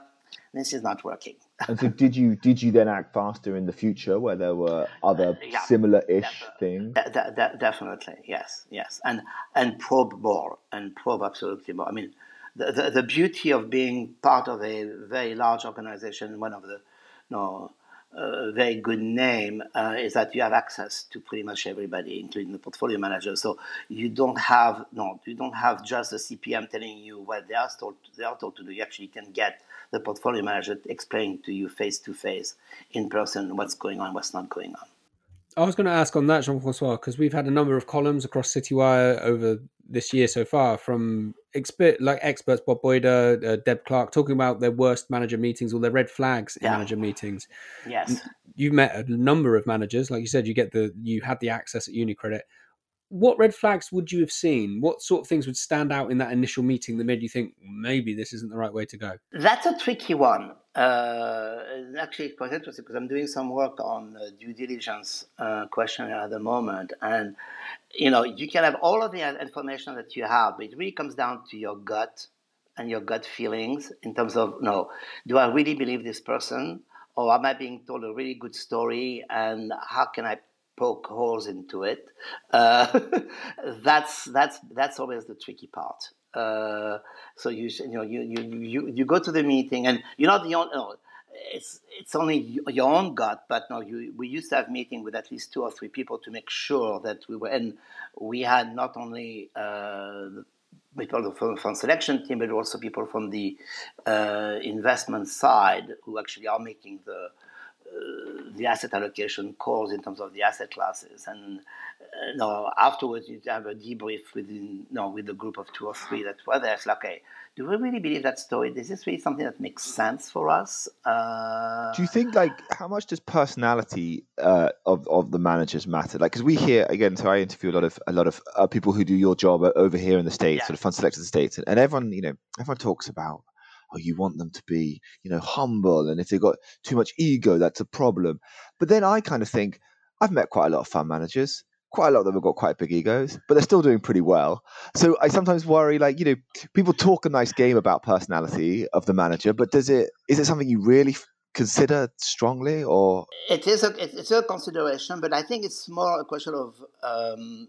this 0.53 0.73
is 0.73 0.83
not 0.83 1.05
working. 1.05 1.37
and 1.69 1.79
so, 1.79 1.89
did 1.89 2.17
you 2.17 2.37
did 2.37 2.63
you 2.63 2.73
then 2.73 2.89
act 2.89 3.15
faster 3.15 3.57
in 3.57 3.67
the 3.67 3.73
future 3.73 4.19
where 4.19 4.37
there 4.37 4.55
were 4.55 4.87
other 5.03 5.31
uh, 5.31 5.47
yeah, 5.47 5.61
similar-ish 5.61 6.45
things? 6.59 6.95
De- 6.95 7.11
de- 7.11 7.33
de- 7.35 7.57
definitely, 7.59 8.17
yes, 8.25 8.67
yes, 8.71 9.01
and 9.05 9.23
and 9.55 9.79
probe 9.79 10.21
more 10.21 10.59
and 10.73 10.95
probe 10.95 11.23
absolutely 11.23 11.75
more. 11.75 11.89
I 11.89 11.93
mean, 11.93 12.15
the, 12.57 12.91
the, 12.95 13.03
beauty 13.03 13.51
of 13.51 13.71
being 13.71 14.15
part 14.23 14.49
of 14.49 14.63
a 14.63 14.85
very 15.09 15.35
large 15.35 15.65
organization, 15.65 16.41
one 16.41 16.53
of 16.53 16.63
the 16.63 16.81
you 17.31 17.37
know, 17.37 17.73
uh, 18.17 18.51
very 18.53 18.77
good 18.77 19.01
name 19.01 19.63
uh, 19.75 19.95
is 19.99 20.15
that 20.15 20.35
you 20.35 20.43
have 20.43 20.53
access 20.53 21.05
to 21.05 21.21
pretty 21.21 21.43
much 21.43 21.67
everybody, 21.67 22.21
including 22.21 22.53
the 22.53 22.59
portfolio 22.59 22.99
manager. 22.99 23.37
So 23.37 23.59
you 23.89 24.09
don't 24.09 24.39
have 24.39 24.87
no, 24.93 25.21
you 25.25 25.35
don't 25.35 25.55
have 25.55 25.85
just 25.85 26.11
the 26.11 26.17
CPM 26.17 26.71
telling 26.71 26.99
you 26.99 27.21
what 27.21 27.49
they 27.49 27.55
are 27.55 27.69
told 27.79 27.97
they 28.17 28.25
are 28.25 28.37
told 28.37 28.57
to 28.57 28.65
do. 28.65 28.73
You 28.73 28.83
actually 28.83 29.09
can 29.09 29.31
get 29.33 29.61
the 29.91 30.01
portfolio 30.01 30.43
manager 30.43 30.79
explaining 30.87 31.41
to 31.45 31.53
you 31.53 31.69
face 31.69 31.99
to 32.01 32.15
face, 32.15 32.55
in 32.93 33.09
person, 33.09 33.57
what's 33.57 33.75
going 33.75 34.01
on, 34.01 34.15
what's 34.15 34.35
not 34.35 34.49
going 34.49 34.75
on. 34.75 34.89
I 35.57 35.65
was 35.65 35.75
going 35.75 35.87
to 35.87 35.93
ask 35.93 36.15
on 36.15 36.29
that, 36.29 36.45
Jean 36.45 36.61
Francois, 36.61 36.93
because 36.93 37.19
we've 37.19 37.33
had 37.33 37.47
a 37.47 37.51
number 37.51 37.77
of 37.77 37.87
columns 37.87 38.25
across 38.25 38.53
Citywire 38.53 39.21
over 39.23 39.59
this 39.89 40.13
year 40.13 40.29
so 40.29 40.45
far 40.45 40.77
from 40.77 41.35
expert 41.55 42.01
like 42.01 42.19
experts 42.23 42.63
Bob 42.67 42.83
Boyder, 42.83 43.41
uh, 43.45 43.57
Deb 43.65 43.85
Clark 43.85 44.13
talking 44.13 44.35
about 44.35 44.61
their 44.61 44.71
worst 44.71 45.11
manager 45.11 45.39
meetings 45.39 45.73
or 45.73 45.81
their 45.81 45.91
red 45.91 46.11
flags 46.11 46.57
in 46.57 46.65
yeah. 46.67 46.73
manager 46.73 46.97
meetings. 46.97 47.49
Yes, 47.89 48.21
you've 48.55 48.75
met 48.75 48.95
a 48.95 49.05
number 49.11 49.57
of 49.57 49.67
managers, 49.67 50.11
like 50.11 50.21
you 50.21 50.27
said, 50.27 50.47
you 50.47 50.55
get 50.55 50.73
the 50.73 50.93
you 51.03 51.23
had 51.23 51.41
the 51.41 51.49
access 51.49 51.89
at 51.89 51.95
UniCredit 51.95 52.41
what 53.11 53.39
red 53.39 53.55
flags 53.55 53.91
would 53.91 54.13
you 54.13 54.21
have 54.21 54.31
seen? 54.31 54.81
What 54.81 55.01
sort 55.03 55.23
of 55.23 55.27
things 55.27 55.47
would 55.47 55.57
stand 55.57 55.93
out 55.93 56.11
in 56.11 56.19
that 56.19 56.31
initial 56.31 56.63
meeting 56.63 56.99
that 56.99 57.05
made 57.05 57.23
you 57.23 57.29
think 57.29 57.55
maybe 57.63 58.15
this 58.15 58.33
isn't 58.33 58.51
the 58.51 58.57
right 58.57 58.73
way 58.73 58.85
to 58.87 58.97
go? 58.97 59.13
That's 59.33 59.67
a 59.67 59.77
tricky 59.79 60.15
one. 60.15 60.53
Uh, 60.75 61.61
actually, 61.99 62.31
quite 62.31 62.53
interesting 62.53 62.85
because 62.85 62.97
I'm 62.97 63.09
doing 63.09 63.27
some 63.27 63.51
work 63.51 63.81
on 63.81 64.17
due 64.39 64.53
diligence 64.53 65.27
uh, 65.39 65.67
questionnaire 65.71 66.21
at 66.21 66.31
the 66.31 66.39
moment, 66.39 66.93
and 67.01 67.35
you 67.99 68.11
know 68.11 68.25
you 68.25 68.49
can 68.49 68.65
have 68.65 68.77
all 68.83 69.03
of 69.03 69.13
the 69.13 69.41
information 69.41 69.95
that 69.97 70.17
you 70.17 70.25
have, 70.25 70.55
but 70.57 70.67
it 70.67 70.79
really 70.79 70.93
comes 70.93 71.15
down 71.15 71.43
to 71.51 71.59
your 71.59 71.77
gut 71.77 72.27
and 72.77 72.89
your 72.89 73.01
gut 73.01 73.27
feelings 73.27 73.93
in 74.03 74.15
terms 74.15 74.37
of 74.37 74.63
no, 74.63 74.91
do 75.27 75.37
I 75.39 75.53
really 75.53 75.75
believe 75.75 76.05
this 76.05 76.21
person, 76.21 76.81
or 77.17 77.35
am 77.35 77.45
I 77.45 77.55
being 77.55 77.83
told 77.87 78.05
a 78.05 78.13
really 78.13 78.35
good 78.35 78.55
story, 78.55 79.25
and 79.29 79.73
how 79.89 80.07
can 80.07 80.25
I 80.25 80.39
poke 80.79 81.07
holes 81.09 81.47
into 81.47 81.83
it. 81.83 82.07
Uh, 82.53 83.01
that's 83.83 84.25
that's 84.27 84.59
that's 84.73 85.01
always 85.01 85.27
the 85.27 85.35
tricky 85.35 85.67
part. 85.67 86.03
Uh, 86.33 86.99
so 87.37 87.51
you 87.51 87.69
you 87.69 87.93
know 87.93 88.03
you, 88.03 88.21
you 88.23 88.43
you 88.59 88.93
you 88.95 89.05
go 89.05 89.19
to 89.19 89.33
the 89.33 89.43
meeting 89.43 89.87
and 89.87 90.03
you're 90.17 90.31
not 90.31 90.45
the 90.45 90.55
only. 90.55 90.97
It's 91.53 91.81
it's 91.99 92.15
only 92.15 92.61
your 92.69 92.91
own 92.93 93.15
gut, 93.15 93.45
but 93.49 93.65
no, 93.71 93.81
you, 93.81 94.13
we 94.17 94.29
used 94.29 94.51
to 94.51 94.57
have 94.57 94.71
meeting 94.71 95.03
with 95.03 95.15
at 95.15 95.31
least 95.31 95.53
two 95.53 95.63
or 95.63 95.71
three 95.71 95.89
people 95.89 96.19
to 96.19 96.31
make 96.31 96.51
sure 96.51 97.01
that 97.01 97.29
we 97.29 97.37
were, 97.37 97.49
and 97.49 97.75
we 98.21 98.41
had 98.43 98.75
not 98.75 98.97
only 98.97 99.51
uh, 99.57 100.29
people 100.97 101.33
from 101.33 101.55
the 101.55 101.61
fund 101.61 101.77
selection 101.77 102.27
team, 102.27 102.39
but 102.39 102.51
also 102.51 102.79
people 102.79 103.07
from 103.07 103.31
the 103.31 103.57
uh, 104.07 104.59
investment 104.63 105.29
side 105.29 105.95
who 106.05 106.19
actually 106.19 106.47
are 106.47 106.59
making 106.59 107.01
the 107.05 107.29
the 108.57 108.67
asset 108.67 108.93
allocation 108.95 109.55
calls 109.55 109.93
in 109.93 110.03
terms 110.03 110.21
of 110.21 110.33
the 110.33 110.43
asset 110.43 110.71
classes. 110.71 111.27
And 111.27 111.61
uh, 111.61 112.37
no, 112.37 112.71
afterwards 112.77 113.29
you 113.29 113.41
have 113.47 113.67
a 113.67 113.75
debrief 113.75 114.35
within, 114.35 114.87
no, 114.91 115.09
with 115.09 115.29
a 115.29 115.35
group 115.35 115.59
of 115.59 115.73
two 115.73 115.87
or 115.87 115.95
three 115.95 116.23
that 116.25 116.37
were 116.47 116.59
there. 116.59 116.75
It's 116.75 116.87
like, 116.87 116.99
okay, 116.99 117.23
do 117.57 117.67
we 117.67 117.75
really 117.75 117.99
believe 117.99 118.23
that 118.23 118.39
story? 118.39 118.73
Is 118.77 118.89
this 118.89 119.07
really 119.07 119.19
something 119.19 119.45
that 119.45 119.61
makes 119.61 119.83
sense 119.83 120.31
for 120.31 120.49
us? 120.49 120.89
Uh, 121.05 121.93
do 121.93 122.03
you 122.03 122.09
think 122.09 122.35
like 122.35 122.53
how 122.73 122.87
much 122.87 123.07
does 123.07 123.19
personality 123.19 124.25
uh, 124.41 124.69
of 124.87 125.09
of 125.09 125.33
the 125.33 125.41
managers 125.41 125.85
matter? 125.87 126.19
Like, 126.19 126.33
because 126.33 126.45
we 126.45 126.55
hear 126.55 126.87
again, 126.89 127.17
so 127.17 127.29
I 127.29 127.39
interview 127.39 127.71
a 127.71 127.73
lot 127.73 127.85
of 127.85 127.99
a 128.07 128.13
lot 128.13 128.29
of 128.29 128.41
uh, 128.55 128.69
people 128.69 128.93
who 128.93 129.05
do 129.05 129.15
your 129.17 129.35
job 129.35 129.63
over 129.75 129.99
here 129.99 130.21
in 130.21 130.25
the 130.25 130.31
states, 130.31 130.61
yeah. 130.61 130.67
sort 130.67 130.75
of 130.75 130.81
fund 130.81 130.95
selection 130.95 131.25
states, 131.25 131.59
and, 131.59 131.69
and 131.69 131.81
everyone, 131.81 132.13
you 132.13 132.23
know, 132.23 132.35
everyone 132.61 132.77
talks 132.77 133.09
about 133.09 133.43
oh, 133.93 133.99
you 133.99 134.17
want 134.17 134.39
them 134.39 134.51
to 134.51 134.63
be, 134.67 135.01
you 135.23 135.31
know, 135.31 135.41
humble. 135.41 136.09
And 136.09 136.21
if 136.21 136.29
they've 136.29 136.41
got 136.41 136.57
too 136.83 136.97
much 136.97 137.13
ego, 137.19 137.59
that's 137.59 137.81
a 137.81 137.85
problem. 137.85 138.41
But 138.79 138.89
then 138.89 139.05
I 139.05 139.21
kind 139.21 139.43
of 139.43 139.49
think, 139.49 139.81
I've 140.21 140.33
met 140.33 140.51
quite 140.51 140.67
a 140.67 140.71
lot 140.71 140.81
of 140.81 140.89
fund 140.89 141.09
managers. 141.09 141.65
Quite 141.91 142.09
a 142.09 142.11
lot 142.11 142.21
of 142.21 142.25
them 142.27 142.35
have 142.35 142.43
got 142.43 142.57
quite 142.57 142.77
big 142.77 142.93
egos, 142.93 143.39
but 143.49 143.55
they're 143.55 143.63
still 143.63 143.81
doing 143.81 144.01
pretty 144.01 144.21
well. 144.21 144.63
So 144.95 145.17
I 145.23 145.29
sometimes 145.29 145.65
worry, 145.65 145.99
like 145.99 146.19
you 146.19 146.27
know, 146.27 146.35
people 146.75 146.93
talk 146.93 147.25
a 147.25 147.31
nice 147.31 147.53
game 147.53 147.79
about 147.79 148.03
personality 148.03 148.87
of 148.89 149.07
the 149.07 149.15
manager, 149.15 149.55
but 149.55 149.71
does 149.71 149.89
it 149.89 150.11
is 150.29 150.39
it 150.39 150.45
something 150.45 150.69
you 150.69 150.83
really 150.83 151.17
consider 151.55 152.11
strongly, 152.19 152.85
or 152.85 153.27
it 153.49 153.67
is 153.67 153.85
a 153.85 153.95
it's 153.99 154.31
a 154.31 154.43
consideration, 154.43 155.19
but 155.21 155.33
I 155.33 155.43
think 155.43 155.65
it's 155.65 155.89
more 155.89 156.21
a 156.21 156.27
question 156.27 156.53
of 156.53 156.75
um, 157.03 157.69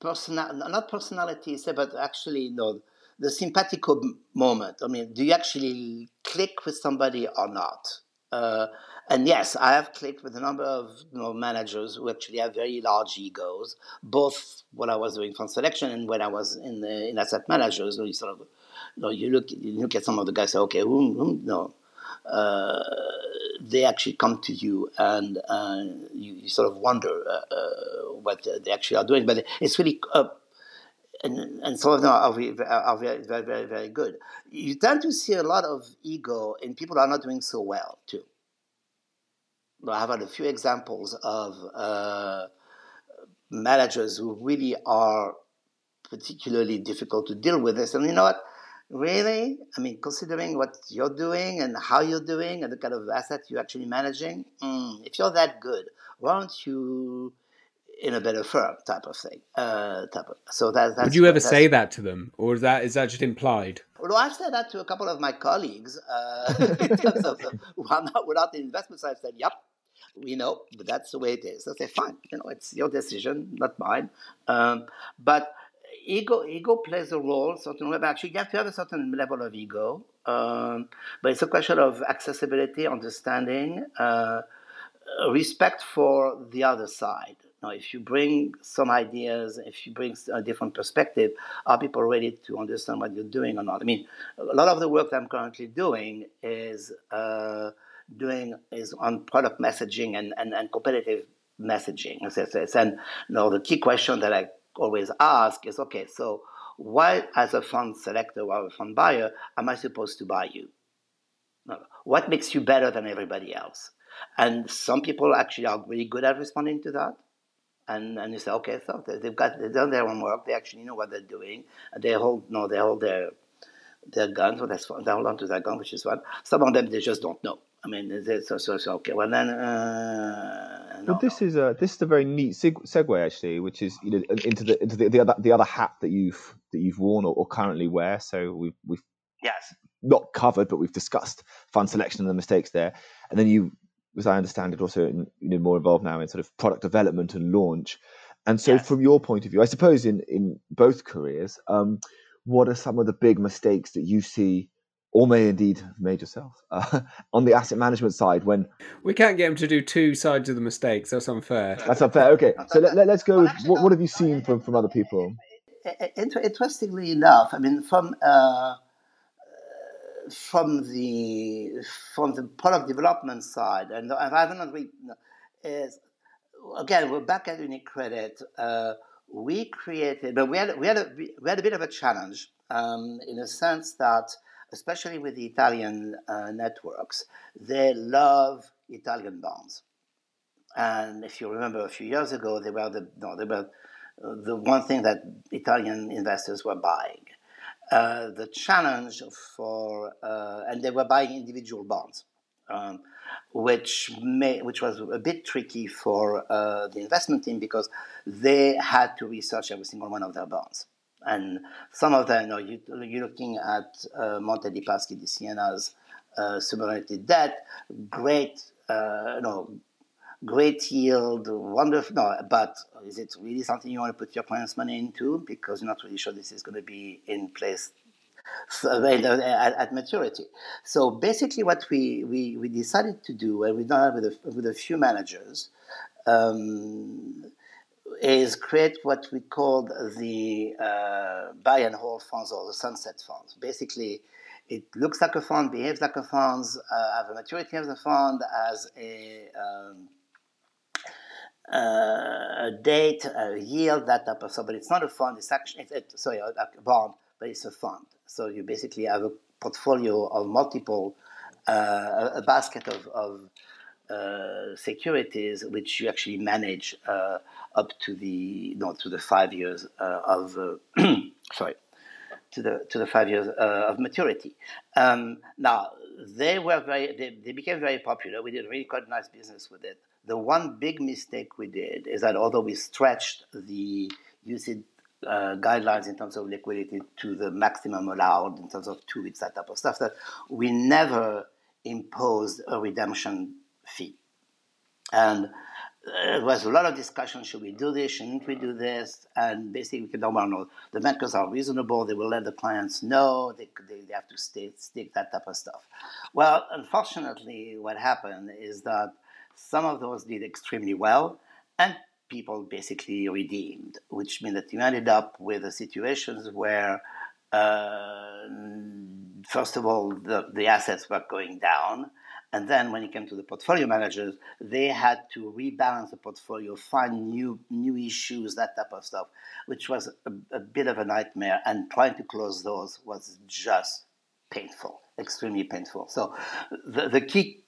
personal, 0.00 0.54
not 0.54 0.88
personality, 0.88 1.58
but 1.74 1.94
actually, 1.94 2.40
you 2.40 2.54
know, 2.54 2.80
the 3.18 3.30
simpatico 3.30 4.00
moment. 4.34 4.78
I 4.82 4.88
mean, 4.88 5.12
do 5.12 5.24
you 5.24 5.32
actually 5.32 6.08
click 6.24 6.64
with 6.66 6.76
somebody 6.76 7.26
or 7.26 7.48
not? 7.48 7.88
Uh, 8.30 8.66
and 9.08 9.26
yes, 9.26 9.54
I 9.56 9.72
have 9.72 9.92
clicked 9.92 10.24
with 10.24 10.34
a 10.36 10.40
number 10.40 10.64
of 10.64 10.90
you 11.12 11.20
know, 11.20 11.32
managers 11.32 11.94
who 11.94 12.10
actually 12.10 12.38
have 12.38 12.54
very 12.54 12.80
large 12.80 13.16
egos, 13.18 13.76
both 14.02 14.62
when 14.74 14.90
I 14.90 14.96
was 14.96 15.14
doing 15.14 15.32
fund 15.32 15.50
selection 15.50 15.92
and 15.92 16.08
when 16.08 16.20
I 16.20 16.26
was 16.26 16.56
in 16.56 16.80
the 16.80 17.08
in 17.08 17.18
asset 17.18 17.48
managers. 17.48 17.98
You 17.98 18.12
sort 18.12 18.32
of, 18.32 18.46
you, 18.96 19.02
know, 19.02 19.10
you 19.10 19.30
look 19.30 19.50
you 19.50 19.80
look 19.80 19.94
at 19.94 20.04
some 20.04 20.18
of 20.18 20.26
the 20.26 20.32
guys, 20.32 20.52
say, 20.52 20.58
okay, 20.58 20.80
whom, 20.80 21.14
whom 21.14 21.42
no, 21.44 21.72
uh, 22.24 22.82
they 23.60 23.84
actually 23.84 24.14
come 24.14 24.40
to 24.42 24.52
you 24.52 24.90
and 24.98 25.38
uh, 25.48 25.82
you, 26.12 26.34
you, 26.34 26.48
sort 26.48 26.70
of 26.70 26.76
wonder 26.78 27.24
uh, 27.28 27.54
uh, 27.54 28.12
what 28.22 28.46
they 28.64 28.72
actually 28.72 28.96
are 28.96 29.06
doing. 29.06 29.24
But 29.24 29.46
it's 29.60 29.78
really 29.78 30.00
and, 31.24 31.38
and 31.62 31.78
some 31.78 31.92
of 31.92 32.02
them 32.02 32.10
are, 32.10 32.20
are 32.20 32.98
very, 32.98 33.22
very, 33.22 33.42
very, 33.42 33.64
very 33.64 33.88
good. 33.88 34.16
You 34.50 34.74
tend 34.74 35.02
to 35.02 35.12
see 35.12 35.34
a 35.34 35.42
lot 35.42 35.64
of 35.64 35.84
ego 36.02 36.54
in 36.62 36.74
people 36.74 36.98
are 36.98 37.06
not 37.06 37.22
doing 37.22 37.40
so 37.40 37.60
well, 37.60 37.98
too. 38.06 38.22
I 39.88 40.00
have 40.00 40.10
had 40.10 40.22
a 40.22 40.26
few 40.26 40.46
examples 40.46 41.14
of 41.22 41.54
uh, 41.74 42.46
managers 43.50 44.16
who 44.18 44.36
really 44.40 44.74
are 44.84 45.34
particularly 46.08 46.78
difficult 46.78 47.26
to 47.28 47.34
deal 47.34 47.60
with 47.60 47.76
this. 47.76 47.94
And 47.94 48.04
you 48.06 48.12
know 48.12 48.24
what? 48.24 48.42
Really? 48.88 49.58
I 49.76 49.80
mean, 49.80 49.98
considering 50.00 50.56
what 50.56 50.76
you're 50.88 51.14
doing 51.14 51.60
and 51.60 51.76
how 51.80 52.00
you're 52.00 52.24
doing 52.24 52.62
and 52.62 52.72
the 52.72 52.76
kind 52.76 52.94
of 52.94 53.08
asset 53.08 53.40
you're 53.48 53.60
actually 53.60 53.86
managing, 53.86 54.44
mm, 54.62 55.04
if 55.04 55.18
you're 55.18 55.32
that 55.32 55.60
good, 55.60 55.86
why 56.18 56.38
don't 56.38 56.52
you 56.66 57.32
in 58.02 58.14
a 58.14 58.20
better 58.20 58.44
firm 58.44 58.76
type 58.86 59.06
of 59.06 59.16
thing. 59.16 59.40
Uh, 59.54 60.06
type 60.06 60.28
of, 60.28 60.36
so 60.50 60.70
that, 60.72 60.96
would 61.02 61.14
you 61.14 61.26
ever 61.26 61.40
say 61.40 61.66
that 61.66 61.90
to 61.92 62.02
them, 62.02 62.32
or 62.36 62.54
is 62.54 62.60
that 62.60 62.84
is 62.84 62.94
that 62.94 63.08
just 63.08 63.22
implied? 63.22 63.80
Well, 63.98 64.16
I've 64.16 64.34
said 64.34 64.52
that 64.52 64.70
to 64.70 64.80
a 64.80 64.84
couple 64.84 65.08
of 65.08 65.20
my 65.20 65.32
colleagues 65.32 65.98
uh, 65.98 66.54
in 66.80 66.96
terms 66.96 67.24
of 67.24 67.40
not 67.42 68.26
without 68.26 68.52
the 68.52 68.60
investment 68.60 69.00
side. 69.00 69.12
I've 69.12 69.18
said, 69.18 69.34
"Yep, 69.36 69.52
we 70.22 70.36
know, 70.36 70.62
but 70.76 70.86
that's 70.86 71.10
the 71.10 71.18
way 71.18 71.32
it 71.34 71.44
is." 71.44 71.66
I 71.66 71.72
say, 71.74 71.86
"Fine, 71.86 72.16
you 72.30 72.38
know, 72.38 72.50
it's 72.50 72.74
your 72.74 72.88
decision, 72.88 73.48
not 73.52 73.78
mine." 73.78 74.10
Um, 74.46 74.86
but 75.18 75.54
ego 76.04 76.44
ego 76.44 76.76
plays 76.76 77.12
a 77.12 77.18
role 77.18 77.56
certain 77.56 77.88
way. 77.88 77.98
Actually, 78.02 78.30
you 78.30 78.38
have 78.38 78.50
to 78.50 78.56
have 78.58 78.66
a 78.66 78.72
certain 78.72 79.12
level 79.16 79.42
of 79.42 79.54
ego, 79.54 80.04
um, 80.26 80.88
but 81.22 81.32
it's 81.32 81.42
a 81.42 81.46
question 81.46 81.78
of 81.78 82.02
accessibility, 82.08 82.86
understanding. 82.86 83.84
Uh, 83.98 84.42
respect 85.30 85.82
for 85.82 86.36
the 86.50 86.64
other 86.64 86.86
side. 86.86 87.36
Now, 87.62 87.70
if 87.70 87.94
you 87.94 88.00
bring 88.00 88.52
some 88.60 88.90
ideas, 88.90 89.58
if 89.64 89.86
you 89.86 89.94
bring 89.94 90.14
a 90.32 90.42
different 90.42 90.74
perspective, 90.74 91.32
are 91.64 91.78
people 91.78 92.02
ready 92.02 92.38
to 92.46 92.58
understand 92.58 93.00
what 93.00 93.14
you're 93.14 93.24
doing 93.24 93.58
or 93.58 93.62
not? 93.62 93.80
I 93.80 93.84
mean, 93.84 94.06
a 94.38 94.44
lot 94.54 94.68
of 94.68 94.78
the 94.80 94.88
work 94.88 95.10
that 95.10 95.16
I'm 95.16 95.28
currently 95.28 95.66
doing 95.66 96.26
is 96.42 96.92
uh, 97.10 97.70
doing 98.14 98.54
is 98.72 98.92
on 98.92 99.24
product 99.24 99.58
messaging 99.60 100.18
and, 100.18 100.34
and, 100.36 100.52
and 100.52 100.70
competitive 100.70 101.24
messaging. 101.58 102.18
And 102.74 102.98
you 103.28 103.34
know, 103.34 103.48
the 103.48 103.60
key 103.60 103.78
question 103.78 104.20
that 104.20 104.34
I 104.34 104.48
always 104.76 105.10
ask 105.18 105.66
is, 105.66 105.78
okay, 105.78 106.06
so 106.06 106.42
why, 106.76 107.24
as 107.34 107.54
a 107.54 107.62
fund 107.62 107.96
selector 107.96 108.42
or 108.42 108.66
a 108.66 108.70
fund 108.70 108.94
buyer, 108.94 109.30
am 109.56 109.70
I 109.70 109.76
supposed 109.76 110.18
to 110.18 110.26
buy 110.26 110.50
you? 110.52 110.68
What 112.04 112.28
makes 112.28 112.54
you 112.54 112.60
better 112.60 112.90
than 112.90 113.06
everybody 113.06 113.54
else? 113.54 113.92
And 114.36 114.70
some 114.70 115.00
people 115.00 115.34
actually 115.34 115.66
are 115.66 115.82
really 115.86 116.04
good 116.04 116.24
at 116.24 116.38
responding 116.38 116.82
to 116.82 116.92
that 116.92 117.16
and 117.88 118.18
and 118.18 118.32
you 118.32 118.38
say, 118.38 118.50
okay, 118.52 118.80
so 118.86 119.04
they've 119.06 119.34
got 119.34 119.60
they've 119.60 119.72
done 119.72 119.90
their 119.90 120.06
own 120.06 120.20
work. 120.20 120.46
They 120.46 120.52
actually 120.52 120.84
know 120.84 120.94
what 120.94 121.10
they're 121.10 121.20
doing. 121.20 121.64
They 121.98 122.12
hold 122.12 122.50
no, 122.50 122.68
they 122.68 122.78
hold 122.78 123.00
their 123.00 123.30
their 124.12 124.28
guns. 124.28 124.60
So 124.60 124.66
that's 124.66 124.86
fun. 124.86 125.04
They 125.04 125.12
hold 125.12 125.26
on 125.26 125.38
to 125.38 125.46
their 125.46 125.60
gun, 125.60 125.78
which 125.78 125.92
is 125.92 126.02
fun. 126.02 126.20
Some 126.44 126.62
of 126.62 126.74
them 126.74 126.86
they 126.90 127.00
just 127.00 127.22
don't 127.22 127.42
know. 127.44 127.58
I 127.84 127.88
mean, 127.88 128.24
so, 128.44 128.58
so, 128.58 128.78
so 128.78 128.94
okay. 128.94 129.12
Well 129.12 129.30
then, 129.30 129.48
uh, 129.48 131.02
no, 131.02 131.12
well, 131.12 131.18
this 131.20 131.40
no. 131.40 131.46
is 131.46 131.56
a 131.56 131.76
this 131.78 131.94
is 131.94 132.02
a 132.02 132.06
very 132.06 132.24
neat 132.24 132.54
seg- 132.54 132.84
segue 132.84 133.24
actually, 133.24 133.60
which 133.60 133.80
is 133.82 133.96
you 134.02 134.10
know 134.10 134.22
into 134.44 134.64
the 134.64 134.82
into 134.82 134.96
the, 134.96 135.08
the 135.08 135.20
other 135.20 135.34
the 135.38 135.52
other 135.52 135.64
hat 135.64 135.92
that 136.00 136.08
you've 136.08 136.56
that 136.72 136.78
you've 136.78 136.98
worn 136.98 137.24
or, 137.24 137.34
or 137.34 137.46
currently 137.46 137.86
wear. 137.86 138.18
So 138.18 138.52
we've 138.52 138.74
we've 138.84 139.02
yes 139.42 139.74
not 140.02 140.32
covered, 140.32 140.68
but 140.68 140.76
we've 140.76 140.92
discussed 140.92 141.44
fund 141.72 141.88
selection 141.88 142.22
and 142.22 142.30
the 142.30 142.34
mistakes 142.34 142.70
there. 142.70 142.94
And 143.30 143.38
then 143.38 143.46
you 143.46 143.72
as 144.16 144.26
I 144.26 144.36
understand 144.36 144.74
it, 144.74 144.80
also 144.80 145.06
in, 145.06 145.26
you 145.40 145.50
know, 145.50 145.58
more 145.58 145.76
involved 145.76 146.04
now 146.04 146.20
in 146.20 146.28
sort 146.28 146.40
of 146.40 146.56
product 146.56 146.82
development 146.82 147.34
and 147.34 147.52
launch. 147.52 147.98
And 148.46 148.60
so, 148.60 148.74
yes. 148.74 148.86
from 148.86 149.00
your 149.00 149.20
point 149.20 149.44
of 149.44 149.50
view, 149.50 149.60
I 149.60 149.66
suppose 149.66 150.06
in 150.06 150.20
in 150.28 150.60
both 150.70 151.04
careers, 151.04 151.58
um, 151.66 152.00
what 152.44 152.68
are 152.68 152.74
some 152.74 152.98
of 152.98 153.06
the 153.06 153.12
big 153.12 153.38
mistakes 153.38 153.92
that 153.92 154.02
you 154.02 154.20
see, 154.20 154.68
or 155.12 155.26
may 155.26 155.48
indeed 155.48 155.78
have 155.78 155.98
made 155.98 156.20
yourself 156.20 156.52
uh, 156.70 157.00
on 157.32 157.44
the 157.44 157.54
asset 157.54 157.76
management 157.76 158.14
side? 158.14 158.44
When 158.44 158.68
we 159.02 159.14
can't 159.14 159.36
get 159.36 159.48
them 159.48 159.56
to 159.56 159.66
do 159.66 159.82
two 159.82 160.14
sides 160.14 160.48
of 160.48 160.54
the 160.54 160.60
mistakes, 160.60 161.10
that's 161.10 161.28
unfair. 161.28 161.76
That's 161.86 162.00
unfair. 162.00 162.30
Okay, 162.32 162.54
so 162.68 162.78
let, 162.78 162.94
let, 162.94 163.08
us 163.08 163.24
go. 163.24 163.38
Well, 163.38 163.48
actually, 163.48 163.70
what, 163.70 163.82
what 163.82 163.92
have 163.92 164.00
you 164.00 164.06
seen 164.06 164.42
from 164.42 164.60
from 164.60 164.76
other 164.76 164.88
people? 164.88 165.34
Interestingly 166.16 167.10
enough, 167.12 167.50
I 167.52 167.58
mean, 167.58 167.82
from 167.82 168.14
uh, 168.24 168.74
from 170.32 170.92
the 170.92 171.72
from 172.14 172.34
the 172.34 172.44
product 172.44 172.88
development 172.88 173.42
side, 173.44 173.90
and 173.90 174.12
I 174.12 174.28
haven't 174.40 174.72
really 174.72 174.88
is 175.64 175.98
again 176.78 177.10
we're 177.10 177.20
back 177.20 177.48
at 177.48 177.58
UniCredit. 177.60 178.42
Uh, 178.58 178.94
we 179.32 179.66
created, 179.66 180.34
but 180.34 180.48
we 180.48 180.58
had 180.58 180.78
we 180.78 180.86
had 180.86 180.98
a 180.98 181.12
we 181.16 181.50
had 181.50 181.58
a 181.58 181.62
bit 181.62 181.72
of 181.72 181.80
a 181.80 181.86
challenge 181.86 182.52
um, 182.70 183.18
in 183.26 183.38
a 183.38 183.46
sense 183.46 183.94
that, 183.94 184.30
especially 184.72 185.18
with 185.18 185.36
the 185.36 185.46
Italian 185.46 186.16
uh, 186.28 186.50
networks, 186.52 187.24
they 187.60 187.92
love 187.94 188.64
Italian 188.88 189.40
bonds. 189.40 189.82
And 190.76 191.24
if 191.24 191.40
you 191.40 191.50
remember, 191.50 191.84
a 191.84 191.88
few 191.88 192.06
years 192.06 192.32
ago, 192.32 192.60
they 192.60 192.70
were 192.70 192.90
the 192.90 193.08
no, 193.18 193.36
they 193.36 193.44
were 193.44 193.68
uh, 194.24 194.34
the 194.44 194.56
one 194.56 194.84
thing 194.84 195.02
that 195.02 195.18
Italian 195.50 196.10
investors 196.12 196.64
were 196.64 196.76
buying. 196.76 197.25
Uh, 197.90 198.30
the 198.30 198.48
challenge 198.48 199.22
for, 199.56 200.12
uh, 200.22 200.62
and 200.68 200.82
they 200.82 200.90
were 200.90 201.04
buying 201.04 201.36
individual 201.36 201.84
bonds, 201.84 202.24
um, 202.68 203.00
which 203.52 204.10
may, 204.20 204.60
which 204.60 204.82
was 204.82 205.00
a 205.00 205.18
bit 205.18 205.44
tricky 205.44 205.86
for 205.86 206.44
uh, 206.50 206.88
the 206.88 206.98
investment 206.98 207.44
team 207.44 207.60
because 207.60 207.88
they 208.26 208.76
had 208.76 209.16
to 209.16 209.26
research 209.26 209.70
every 209.70 209.84
single 209.84 210.10
one 210.10 210.24
of 210.24 210.34
their 210.34 210.46
bonds. 210.46 210.86
And 211.22 211.60
some 211.92 212.12
of 212.12 212.26
them, 212.26 212.42
you 212.42 212.48
know, 212.48 212.58
you, 212.58 212.80
are 212.92 213.26
looking 213.28 213.56
at 213.56 214.04
uh, 214.18 214.40
Monte 214.40 214.70
dei 214.70 214.80
Paschi 214.80 215.14
di 215.14 215.26
Siena's 215.26 215.92
uh, 216.36 216.58
subordinated 216.58 217.26
debt, 217.26 217.66
great, 218.10 218.62
you 218.88 219.40
know, 219.42 219.70
great 220.44 220.90
yield, 220.90 221.48
wonderful. 221.48 222.14
No, 222.14 222.36
but 222.48 222.76
is 223.06 223.18
it 223.18 223.34
really 223.40 223.62
something 223.62 223.90
you 223.90 224.00
want 224.00 224.16
to 224.16 224.24
put 224.24 224.34
your 224.34 224.44
clients' 224.44 224.76
money 224.76 224.98
into 224.98 225.44
because 225.46 225.80
you're 225.80 225.88
not 225.88 226.02
really 226.04 226.18
sure 226.18 226.32
this 226.32 226.52
is 226.52 226.62
going 226.62 226.76
to 226.76 226.82
be 226.82 227.20
in 227.26 227.48
place 227.48 227.90
at, 228.84 229.74
at, 229.74 229.92
maturity. 229.92 230.44
So 230.84 231.10
basically, 231.10 231.62
what 231.62 231.86
we, 231.90 232.24
we, 232.24 232.56
we 232.56 232.68
decided 232.68 233.22
to 233.24 233.32
do, 233.32 233.64
and 233.64 233.76
we've 233.76 233.88
done 233.88 234.10
it 234.10 234.14
with 234.14 234.24
a, 234.24 234.56
with 234.56 234.66
a 234.66 234.74
few 234.74 234.96
managers, 234.96 235.70
um, 236.26 237.52
is 238.22 238.56
create 238.56 238.98
what 239.02 239.26
we 239.32 239.40
called 239.40 239.92
the 240.16 240.74
uh, 240.80 241.52
buy 241.62 241.80
and 241.80 241.94
hold 241.94 242.22
funds 242.22 242.52
or 242.52 242.66
the 242.66 242.72
sunset 242.72 243.22
funds. 243.26 243.54
Basically, 243.60 244.20
it 244.68 244.84
looks 244.96 245.20
like 245.20 245.34
a 245.34 245.40
fund, 245.40 245.70
behaves 245.70 246.00
like 246.00 246.16
a 246.16 246.22
fund, 246.22 246.64
uh, 246.90 247.16
have 247.16 247.30
a 247.30 247.34
maturity 247.34 247.76
of 247.76 247.86
the 247.86 247.96
fund, 247.96 248.40
has 248.66 248.90
a, 248.96 249.48
um, 249.58 250.08
uh, 251.72 252.66
a 252.66 252.70
date, 252.82 253.24
a 253.24 253.58
yield, 253.58 254.06
that 254.06 254.26
type 254.26 254.42
of 254.42 254.50
stuff. 254.52 254.66
But 254.66 254.74
it's 254.74 254.90
not 254.90 255.02
a 255.02 255.08
fund. 255.08 255.38
It's 255.38 255.52
actually 255.52 255.84
it's, 255.84 255.92
it, 255.92 256.18
sorry, 256.18 256.38
a, 256.38 256.46
a, 256.46 256.80
bond, 256.82 257.14
but 257.38 257.48
it's 257.48 257.64
a 257.64 257.70
fund. 257.70 258.06
So 258.26 258.46
you 258.46 258.62
basically 258.62 259.04
have 259.04 259.22
a 259.22 259.30
portfolio 259.60 260.26
of 260.26 260.46
multiple, 260.46 261.16
uh, 261.66 262.30
a 262.34 262.42
basket 262.42 262.86
of, 262.88 263.06
of 263.08 263.40
uh, 264.10 264.76
securities 264.76 265.64
which 265.64 266.00
you 266.00 266.08
actually 266.08 266.36
manage 266.36 266.94
uh, 267.08 267.38
up 267.74 267.90
to 268.00 268.14
the 268.14 268.74
no 268.76 268.94
to 268.94 269.08
the 269.08 269.18
five 269.18 269.52
years 269.52 269.86
uh, 269.98 270.20
of 270.24 270.56
uh, 270.56 271.14
sorry 271.52 271.74
to 272.52 272.62
the 272.62 272.86
to 272.88 272.98
the 272.98 273.06
five 273.06 273.28
years 273.28 273.48
uh, 273.48 273.88
of 273.88 273.98
maturity. 273.98 274.54
Um, 274.94 275.38
now 275.58 275.90
they 276.36 276.58
were 276.58 276.80
very 276.80 277.16
they, 277.16 277.36
they 277.44 277.52
became 277.52 277.80
very 277.80 277.98
popular. 277.98 278.42
We 278.42 278.52
did 278.52 278.66
really 278.70 278.84
quite 278.84 279.08
nice 279.08 279.28
business 279.28 279.70
with 279.70 279.84
it. 279.84 279.98
The 280.26 280.36
one 280.36 280.78
big 280.78 281.00
mistake 281.00 281.58
we 281.58 281.68
did 281.68 282.06
is 282.06 282.22
that 282.22 282.36
although 282.36 282.60
we 282.60 282.74
stretched 282.74 283.46
the 283.52 284.10
usage 284.44 284.82
uh, 285.26 285.56
guidelines 285.56 286.08
in 286.08 286.16
terms 286.16 286.36
of 286.36 286.46
liquidity 286.46 287.00
to 287.18 287.34
the 287.34 287.50
maximum 287.50 288.08
allowed 288.08 288.58
in 288.58 288.68
terms 288.68 288.88
of 288.88 288.98
two 289.06 289.22
weeks, 289.22 289.40
that 289.40 289.54
type 289.54 289.68
of 289.68 289.78
stuff, 289.78 289.98
that 289.98 290.12
we 290.48 290.70
never 290.70 291.46
imposed 291.84 292.60
a 292.68 292.80
redemption 292.80 293.54
fee. 293.86 294.16
And 295.12 295.48
there 296.04 296.44
was 296.44 296.64
a 296.64 296.70
lot 296.70 296.86
of 296.86 296.94
discussion 296.94 297.42
should 297.42 297.62
we 297.62 297.72
do 297.72 297.92
this, 297.92 298.12
shouldn't 298.12 298.46
we 298.46 298.54
do 298.54 298.72
this? 298.72 299.26
And 299.36 299.72
basically, 299.72 300.08
we 300.12 300.18
no, 300.18 300.30
well, 300.30 300.46
no, 300.46 300.68
the 300.92 301.00
bankers 301.00 301.34
are 301.34 301.48
reasonable, 301.48 302.04
they 302.04 302.14
will 302.14 302.28
let 302.28 302.44
the 302.44 302.52
clients 302.52 303.02
know, 303.02 303.52
they, 303.56 303.68
they, 303.88 304.02
they 304.02 304.14
have 304.14 304.28
to 304.28 304.38
stay, 304.38 304.72
stick, 304.76 305.12
that 305.14 305.32
type 305.32 305.46
of 305.46 305.56
stuff. 305.56 305.82
Well, 306.32 306.66
unfortunately, 306.70 307.76
what 307.78 307.96
happened 307.96 308.50
is 308.58 308.82
that 308.82 309.12
some 309.56 309.84
of 309.84 310.00
those 310.00 310.24
did 310.24 310.42
extremely 310.42 310.94
well, 310.94 311.40
and 311.78 311.96
people 312.28 312.62
basically 312.62 313.28
redeemed, 313.28 313.98
which 314.08 314.42
means 314.42 314.54
that 314.54 314.72
you 314.72 314.80
ended 314.80 315.08
up 315.08 315.36
with 315.38 315.70
situations 315.72 316.50
where, 316.52 317.02
uh, 317.52 318.48
first 319.48 319.76
of 319.76 319.84
all, 319.84 320.10
the, 320.10 320.48
the 320.52 320.66
assets 320.66 321.08
were 321.10 321.24
going 321.28 321.58
down 321.58 322.10
and 322.52 322.68
then 322.68 322.92
when 322.92 323.02
it 323.02 323.12
came 323.12 323.26
to 323.26 323.34
the 323.34 323.42
portfolio 323.42 323.86
managers, 323.86 324.34
they 324.60 324.86
had 324.86 325.18
to 325.34 325.52
rebalance 325.56 326.10
the 326.10 326.16
portfolio, 326.16 326.76
find 326.76 327.28
new 327.28 327.58
new 327.70 327.96
issues, 327.96 328.54
that 328.54 328.76
type 328.76 328.92
of 328.92 329.04
stuff, 329.04 329.26
which 329.66 329.88
was 329.88 330.08
a, 330.24 330.56
a 330.56 330.60
bit 330.60 330.86
of 330.86 330.96
a 330.96 331.04
nightmare. 331.04 331.60
And 331.66 331.90
trying 331.90 332.14
to 332.14 332.22
close 332.22 332.62
those 332.62 333.00
was 333.04 333.38
just 333.46 334.06
painful, 334.50 335.00
extremely 335.18 335.64
painful. 335.64 336.08
So 336.08 336.34
the, 336.86 337.08
the 337.08 337.20
key 337.20 337.64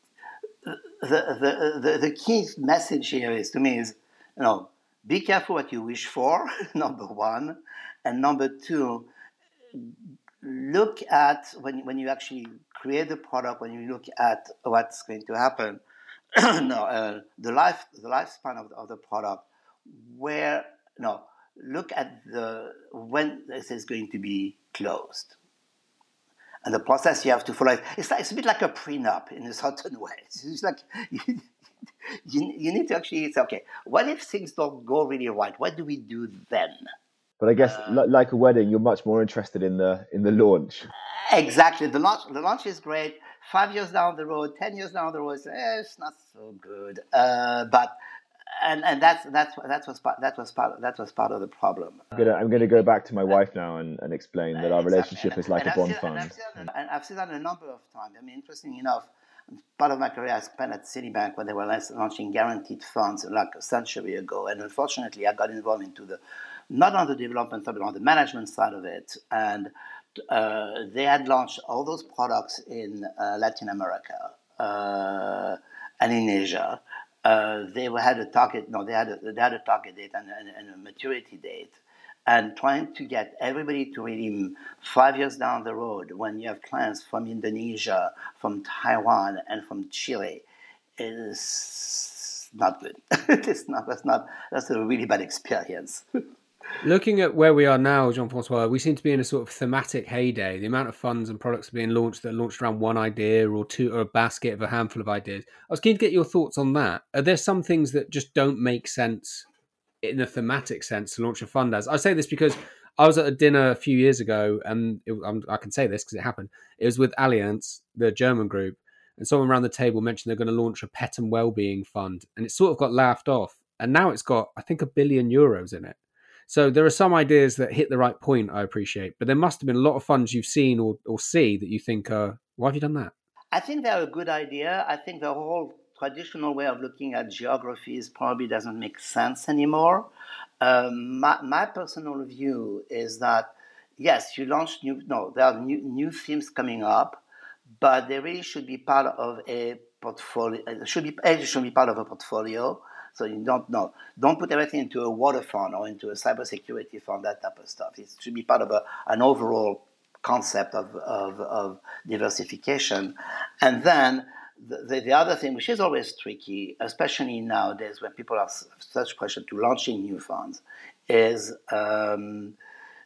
the, 1.02 1.80
the, 1.82 1.98
the, 1.98 2.10
key 2.10 2.46
message 2.58 3.10
here 3.10 3.32
is 3.32 3.50
to 3.50 3.60
me 3.60 3.78
is 3.78 3.94
you 4.36 4.42
know 4.42 4.68
be 5.06 5.20
careful 5.20 5.54
what 5.54 5.72
you 5.72 5.82
wish 5.82 6.06
for 6.06 6.46
number 6.74 7.06
one 7.06 7.58
and 8.04 8.20
number 8.20 8.48
two 8.48 9.06
look 10.42 11.00
at 11.10 11.46
when, 11.60 11.84
when 11.84 11.98
you 11.98 12.08
actually 12.08 12.46
create 12.74 13.08
the 13.08 13.16
product, 13.16 13.60
when 13.60 13.72
you 13.72 13.90
look 13.90 14.04
at 14.18 14.48
what's 14.62 15.02
going 15.02 15.22
to 15.26 15.34
happen, 15.34 15.80
no, 16.38 16.84
uh, 16.84 17.20
the 17.38 17.52
life 17.52 17.86
the 17.94 18.08
lifespan 18.08 18.56
of 18.58 18.68
the, 18.68 18.74
of 18.76 18.88
the 18.88 18.96
product, 18.96 19.44
where 20.16 20.64
no, 20.98 21.22
look 21.56 21.90
at 21.92 22.22
the 22.26 22.72
when 22.92 23.42
this 23.48 23.70
is 23.70 23.84
going 23.84 24.10
to 24.10 24.18
be 24.18 24.56
closed. 24.74 25.34
And 26.68 26.74
the 26.74 26.80
process 26.80 27.24
you 27.24 27.30
have 27.30 27.46
to 27.46 27.54
follow, 27.54 27.78
it's, 27.96 28.10
like, 28.10 28.20
it's 28.20 28.30
a 28.30 28.34
bit 28.34 28.44
like 28.44 28.60
a 28.60 28.68
prenup 28.68 29.32
in 29.32 29.46
a 29.46 29.54
certain 29.54 29.98
way. 30.06 30.12
It's 30.26 30.62
like 30.62 30.80
you, 31.10 31.40
you, 32.26 32.74
need 32.74 32.88
to 32.88 32.96
actually 32.96 33.32
say, 33.32 33.40
okay, 33.40 33.62
what 33.86 34.06
if 34.06 34.20
things 34.20 34.52
don't 34.52 34.84
go 34.84 35.06
really 35.06 35.30
right? 35.30 35.54
What 35.56 35.78
do 35.78 35.84
we 35.86 35.96
do 35.96 36.28
then? 36.50 36.76
But 37.40 37.48
I 37.48 37.54
guess, 37.54 37.74
uh, 37.74 38.04
like 38.06 38.32
a 38.32 38.36
wedding, 38.36 38.68
you're 38.68 38.80
much 38.80 39.06
more 39.06 39.22
interested 39.22 39.62
in 39.62 39.78
the 39.78 40.06
in 40.12 40.24
the 40.24 40.30
launch. 40.30 40.84
Exactly, 41.32 41.86
the 41.86 42.00
launch 42.00 42.30
the 42.30 42.40
launch 42.42 42.66
is 42.66 42.80
great. 42.80 43.16
Five 43.50 43.72
years 43.72 43.90
down 43.90 44.16
the 44.16 44.26
road, 44.26 44.50
ten 44.60 44.76
years 44.76 44.90
down 44.90 45.12
the 45.14 45.20
road, 45.20 45.38
eh, 45.46 45.80
it's 45.80 45.98
not 45.98 46.14
so 46.34 46.54
good. 46.60 47.00
Uh, 47.14 47.64
but 47.72 47.96
and 48.62 48.84
and 48.84 49.00
that's 49.00 49.24
that's 49.30 49.54
that 49.66 49.86
was 49.86 50.00
part 50.00 50.20
that 50.20 50.36
was 50.38 50.50
part 50.52 50.80
that 50.80 50.98
was 50.98 51.12
part 51.12 51.32
of 51.32 51.40
the 51.40 51.46
problem. 51.46 52.00
I'm 52.10 52.18
gonna 52.18 52.34
I'm 52.34 52.50
gonna 52.50 52.66
go 52.66 52.82
back 52.82 53.04
to 53.06 53.14
my 53.14 53.24
wife 53.24 53.54
now 53.54 53.78
and, 53.78 53.98
and 54.00 54.12
explain 54.12 54.54
that 54.54 54.72
our 54.72 54.82
relationship 54.82 55.32
and, 55.32 55.40
is 55.40 55.48
like 55.48 55.66
a 55.66 55.72
bond 55.76 55.92
seen, 55.92 56.00
fund. 56.00 56.18
And 56.18 56.22
I've, 56.22 56.36
that, 56.36 56.76
and 56.76 56.90
I've 56.90 57.04
seen 57.04 57.16
that 57.16 57.30
a 57.30 57.38
number 57.38 57.66
of 57.66 57.80
times. 57.92 58.14
I 58.20 58.24
mean, 58.24 58.34
interesting 58.34 58.76
enough, 58.78 59.06
part 59.78 59.92
of 59.92 59.98
my 59.98 60.08
career 60.08 60.32
I 60.32 60.40
spent 60.40 60.72
at 60.72 60.84
Citibank 60.84 61.36
when 61.36 61.46
they 61.46 61.52
were 61.52 61.66
launching 61.94 62.32
guaranteed 62.32 62.82
funds 62.82 63.24
like 63.30 63.50
a 63.56 63.62
century 63.62 64.16
ago, 64.16 64.46
and 64.48 64.60
unfortunately 64.60 65.26
I 65.26 65.34
got 65.34 65.50
involved 65.50 65.84
into 65.84 66.04
the 66.04 66.18
not 66.70 66.94
on 66.94 67.06
the 67.06 67.16
development 67.16 67.64
side, 67.64 67.74
but 67.74 67.82
on 67.82 67.94
the 67.94 68.00
management 68.00 68.48
side 68.48 68.74
of 68.74 68.84
it. 68.84 69.16
And 69.30 69.70
uh, 70.28 70.84
they 70.92 71.04
had 71.04 71.28
launched 71.28 71.60
all 71.66 71.84
those 71.84 72.02
products 72.02 72.60
in 72.68 73.04
uh, 73.18 73.36
Latin 73.38 73.68
America 73.68 74.32
uh, 74.58 75.56
and 76.00 76.12
in 76.12 76.28
Asia. 76.28 76.80
Uh, 77.24 77.64
they 77.74 77.84
had 77.84 78.18
a 78.18 78.26
target, 78.26 78.70
no, 78.70 78.84
they 78.84 78.92
had 78.92 79.08
a, 79.08 79.32
they 79.32 79.40
had 79.40 79.52
a 79.52 79.58
target 79.58 79.96
date 79.96 80.12
and, 80.14 80.28
and, 80.28 80.48
and, 80.56 80.74
a 80.74 80.78
maturity 80.78 81.36
date. 81.36 81.72
And 82.26 82.56
trying 82.56 82.94
to 82.94 83.04
get 83.04 83.36
everybody 83.40 83.86
to 83.92 84.02
redeem 84.02 84.56
five 84.82 85.16
years 85.16 85.36
down 85.36 85.64
the 85.64 85.74
road 85.74 86.12
when 86.12 86.38
you 86.40 86.48
have 86.48 86.62
clients 86.62 87.02
from 87.02 87.26
Indonesia, 87.26 88.12
from 88.38 88.62
Taiwan, 88.64 89.40
and 89.48 89.64
from 89.64 89.88
Chile 89.88 90.42
is 90.98 92.48
not 92.54 92.80
good. 92.80 92.96
it's 93.28 93.68
not, 93.68 93.88
that's, 93.88 94.04
not, 94.04 94.28
that's 94.52 94.70
a 94.70 94.84
really 94.84 95.06
bad 95.06 95.20
experience. 95.20 96.04
Looking 96.84 97.20
at 97.20 97.34
where 97.34 97.54
we 97.54 97.66
are 97.66 97.76
now, 97.76 98.12
Jean 98.12 98.28
Francois, 98.28 98.68
we 98.68 98.78
seem 98.78 98.94
to 98.94 99.02
be 99.02 99.10
in 99.10 99.18
a 99.18 99.24
sort 99.24 99.42
of 99.42 99.52
thematic 99.52 100.06
heyday. 100.06 100.60
The 100.60 100.66
amount 100.66 100.88
of 100.88 100.94
funds 100.94 101.28
and 101.28 101.40
products 101.40 101.70
being 101.70 101.90
launched 101.90 102.22
that 102.22 102.28
are 102.28 102.32
launched 102.32 102.62
around 102.62 102.78
one 102.78 102.96
idea 102.96 103.50
or 103.50 103.64
two 103.64 103.92
or 103.92 104.00
a 104.00 104.04
basket 104.04 104.52
of 104.52 104.62
a 104.62 104.68
handful 104.68 105.02
of 105.02 105.08
ideas. 105.08 105.44
I 105.48 105.72
was 105.72 105.80
keen 105.80 105.96
to 105.96 106.00
get 106.00 106.12
your 106.12 106.24
thoughts 106.24 106.56
on 106.56 106.72
that. 106.74 107.02
Are 107.14 107.22
there 107.22 107.36
some 107.36 107.64
things 107.64 107.90
that 107.92 108.10
just 108.10 108.32
don't 108.32 108.62
make 108.62 108.86
sense 108.86 109.44
in 110.02 110.20
a 110.20 110.26
thematic 110.26 110.84
sense 110.84 111.16
to 111.16 111.22
launch 111.22 111.42
a 111.42 111.48
fund 111.48 111.74
as? 111.74 111.88
I 111.88 111.96
say 111.96 112.14
this 112.14 112.28
because 112.28 112.56
I 112.96 113.08
was 113.08 113.18
at 113.18 113.26
a 113.26 113.32
dinner 113.32 113.70
a 113.70 113.76
few 113.76 113.98
years 113.98 114.20
ago, 114.20 114.60
and 114.64 115.00
it, 115.04 115.14
I 115.48 115.56
can 115.56 115.72
say 115.72 115.88
this 115.88 116.04
because 116.04 116.18
it 116.18 116.22
happened. 116.22 116.48
It 116.78 116.86
was 116.86 116.98
with 116.98 117.12
Allianz, 117.18 117.80
the 117.96 118.12
German 118.12 118.46
group, 118.46 118.76
and 119.16 119.26
someone 119.26 119.50
around 119.50 119.62
the 119.62 119.68
table 119.68 120.00
mentioned 120.00 120.30
they're 120.30 120.36
going 120.36 120.54
to 120.54 120.62
launch 120.62 120.84
a 120.84 120.88
pet 120.88 121.18
and 121.18 121.30
well-being 121.30 121.82
fund, 121.84 122.22
and 122.36 122.46
it 122.46 122.52
sort 122.52 122.70
of 122.70 122.78
got 122.78 122.92
laughed 122.92 123.28
off. 123.28 123.56
And 123.80 123.92
now 123.92 124.10
it's 124.10 124.22
got, 124.22 124.48
I 124.56 124.62
think, 124.62 124.82
a 124.82 124.86
billion 124.86 125.30
euros 125.30 125.72
in 125.72 125.84
it. 125.84 125.96
So 126.48 126.70
there 126.70 126.86
are 126.86 126.90
some 126.90 127.12
ideas 127.12 127.56
that 127.56 127.74
hit 127.74 127.90
the 127.90 127.98
right 127.98 128.18
point, 128.18 128.50
I 128.50 128.62
appreciate, 128.62 129.18
but 129.18 129.26
there 129.26 129.36
must 129.36 129.60
have 129.60 129.66
been 129.66 129.76
a 129.76 129.80
lot 129.80 129.96
of 129.96 130.02
funds 130.02 130.32
you've 130.32 130.46
seen 130.46 130.80
or, 130.80 130.96
or 131.04 131.20
see 131.20 131.58
that 131.58 131.68
you 131.68 131.78
think, 131.78 132.10
uh, 132.10 132.32
why 132.56 132.68
have 132.68 132.74
you 132.74 132.80
done 132.80 132.94
that? 132.94 133.12
I 133.52 133.60
think 133.60 133.84
they're 133.84 134.02
a 134.02 134.06
good 134.06 134.30
idea. 134.30 134.86
I 134.88 134.96
think 134.96 135.20
the 135.20 135.34
whole 135.34 135.74
traditional 135.98 136.54
way 136.54 136.66
of 136.66 136.80
looking 136.80 137.12
at 137.12 137.30
geographies 137.30 138.08
probably 138.08 138.46
doesn't 138.46 138.78
make 138.78 138.98
sense 138.98 139.46
anymore. 139.46 140.06
Um, 140.62 141.20
my, 141.20 141.38
my 141.42 141.66
personal 141.66 142.24
view 142.24 142.82
is 142.88 143.18
that 143.18 143.50
yes, 143.98 144.38
you 144.38 144.46
launch 144.46 144.78
new, 144.82 145.02
no, 145.06 145.34
there 145.36 145.44
are 145.44 145.60
new, 145.60 145.82
new 145.82 146.10
themes 146.10 146.48
coming 146.48 146.82
up, 146.82 147.22
but 147.78 148.08
they 148.08 148.20
really 148.20 148.42
should 148.42 148.66
be 148.66 148.78
part 148.78 149.06
of 149.18 149.40
a 149.46 149.78
portfolio, 150.00 150.62
should 150.84 151.04
be, 151.04 151.44
should 151.44 151.62
be 151.62 151.70
part 151.70 151.90
of 151.90 151.98
a 151.98 152.06
portfolio. 152.06 152.80
So 153.14 153.24
you 153.24 153.44
don't 153.44 153.68
know. 153.68 153.92
Don't 154.18 154.38
put 154.38 154.52
everything 154.52 154.80
into 154.80 155.02
a 155.02 155.10
water 155.10 155.42
fund 155.42 155.74
or 155.74 155.88
into 155.88 156.10
a 156.10 156.14
cybersecurity 156.14 157.02
fund, 157.02 157.24
that 157.24 157.42
type 157.42 157.58
of 157.58 157.68
stuff. 157.68 157.98
It 157.98 158.08
should 158.18 158.34
be 158.34 158.42
part 158.42 158.62
of 158.62 158.70
a, 158.70 158.82
an 159.06 159.22
overall 159.22 159.82
concept 160.22 160.74
of, 160.74 160.94
of, 160.96 161.40
of 161.40 161.80
diversification. 162.06 163.14
And 163.60 163.82
then 163.82 164.26
the, 164.66 164.84
the, 164.88 165.00
the, 165.00 165.12
other 165.12 165.36
thing, 165.36 165.54
which 165.54 165.68
is 165.68 165.80
always 165.80 166.12
tricky, 166.16 166.76
especially 166.80 167.40
nowadays 167.40 168.00
when 168.02 168.12
people 168.12 168.38
have 168.38 168.50
such 168.78 169.16
pressure 169.16 169.42
to 169.42 169.60
launching 169.60 170.02
new 170.02 170.18
funds, 170.18 170.62
is 171.08 171.52
um, 171.72 172.54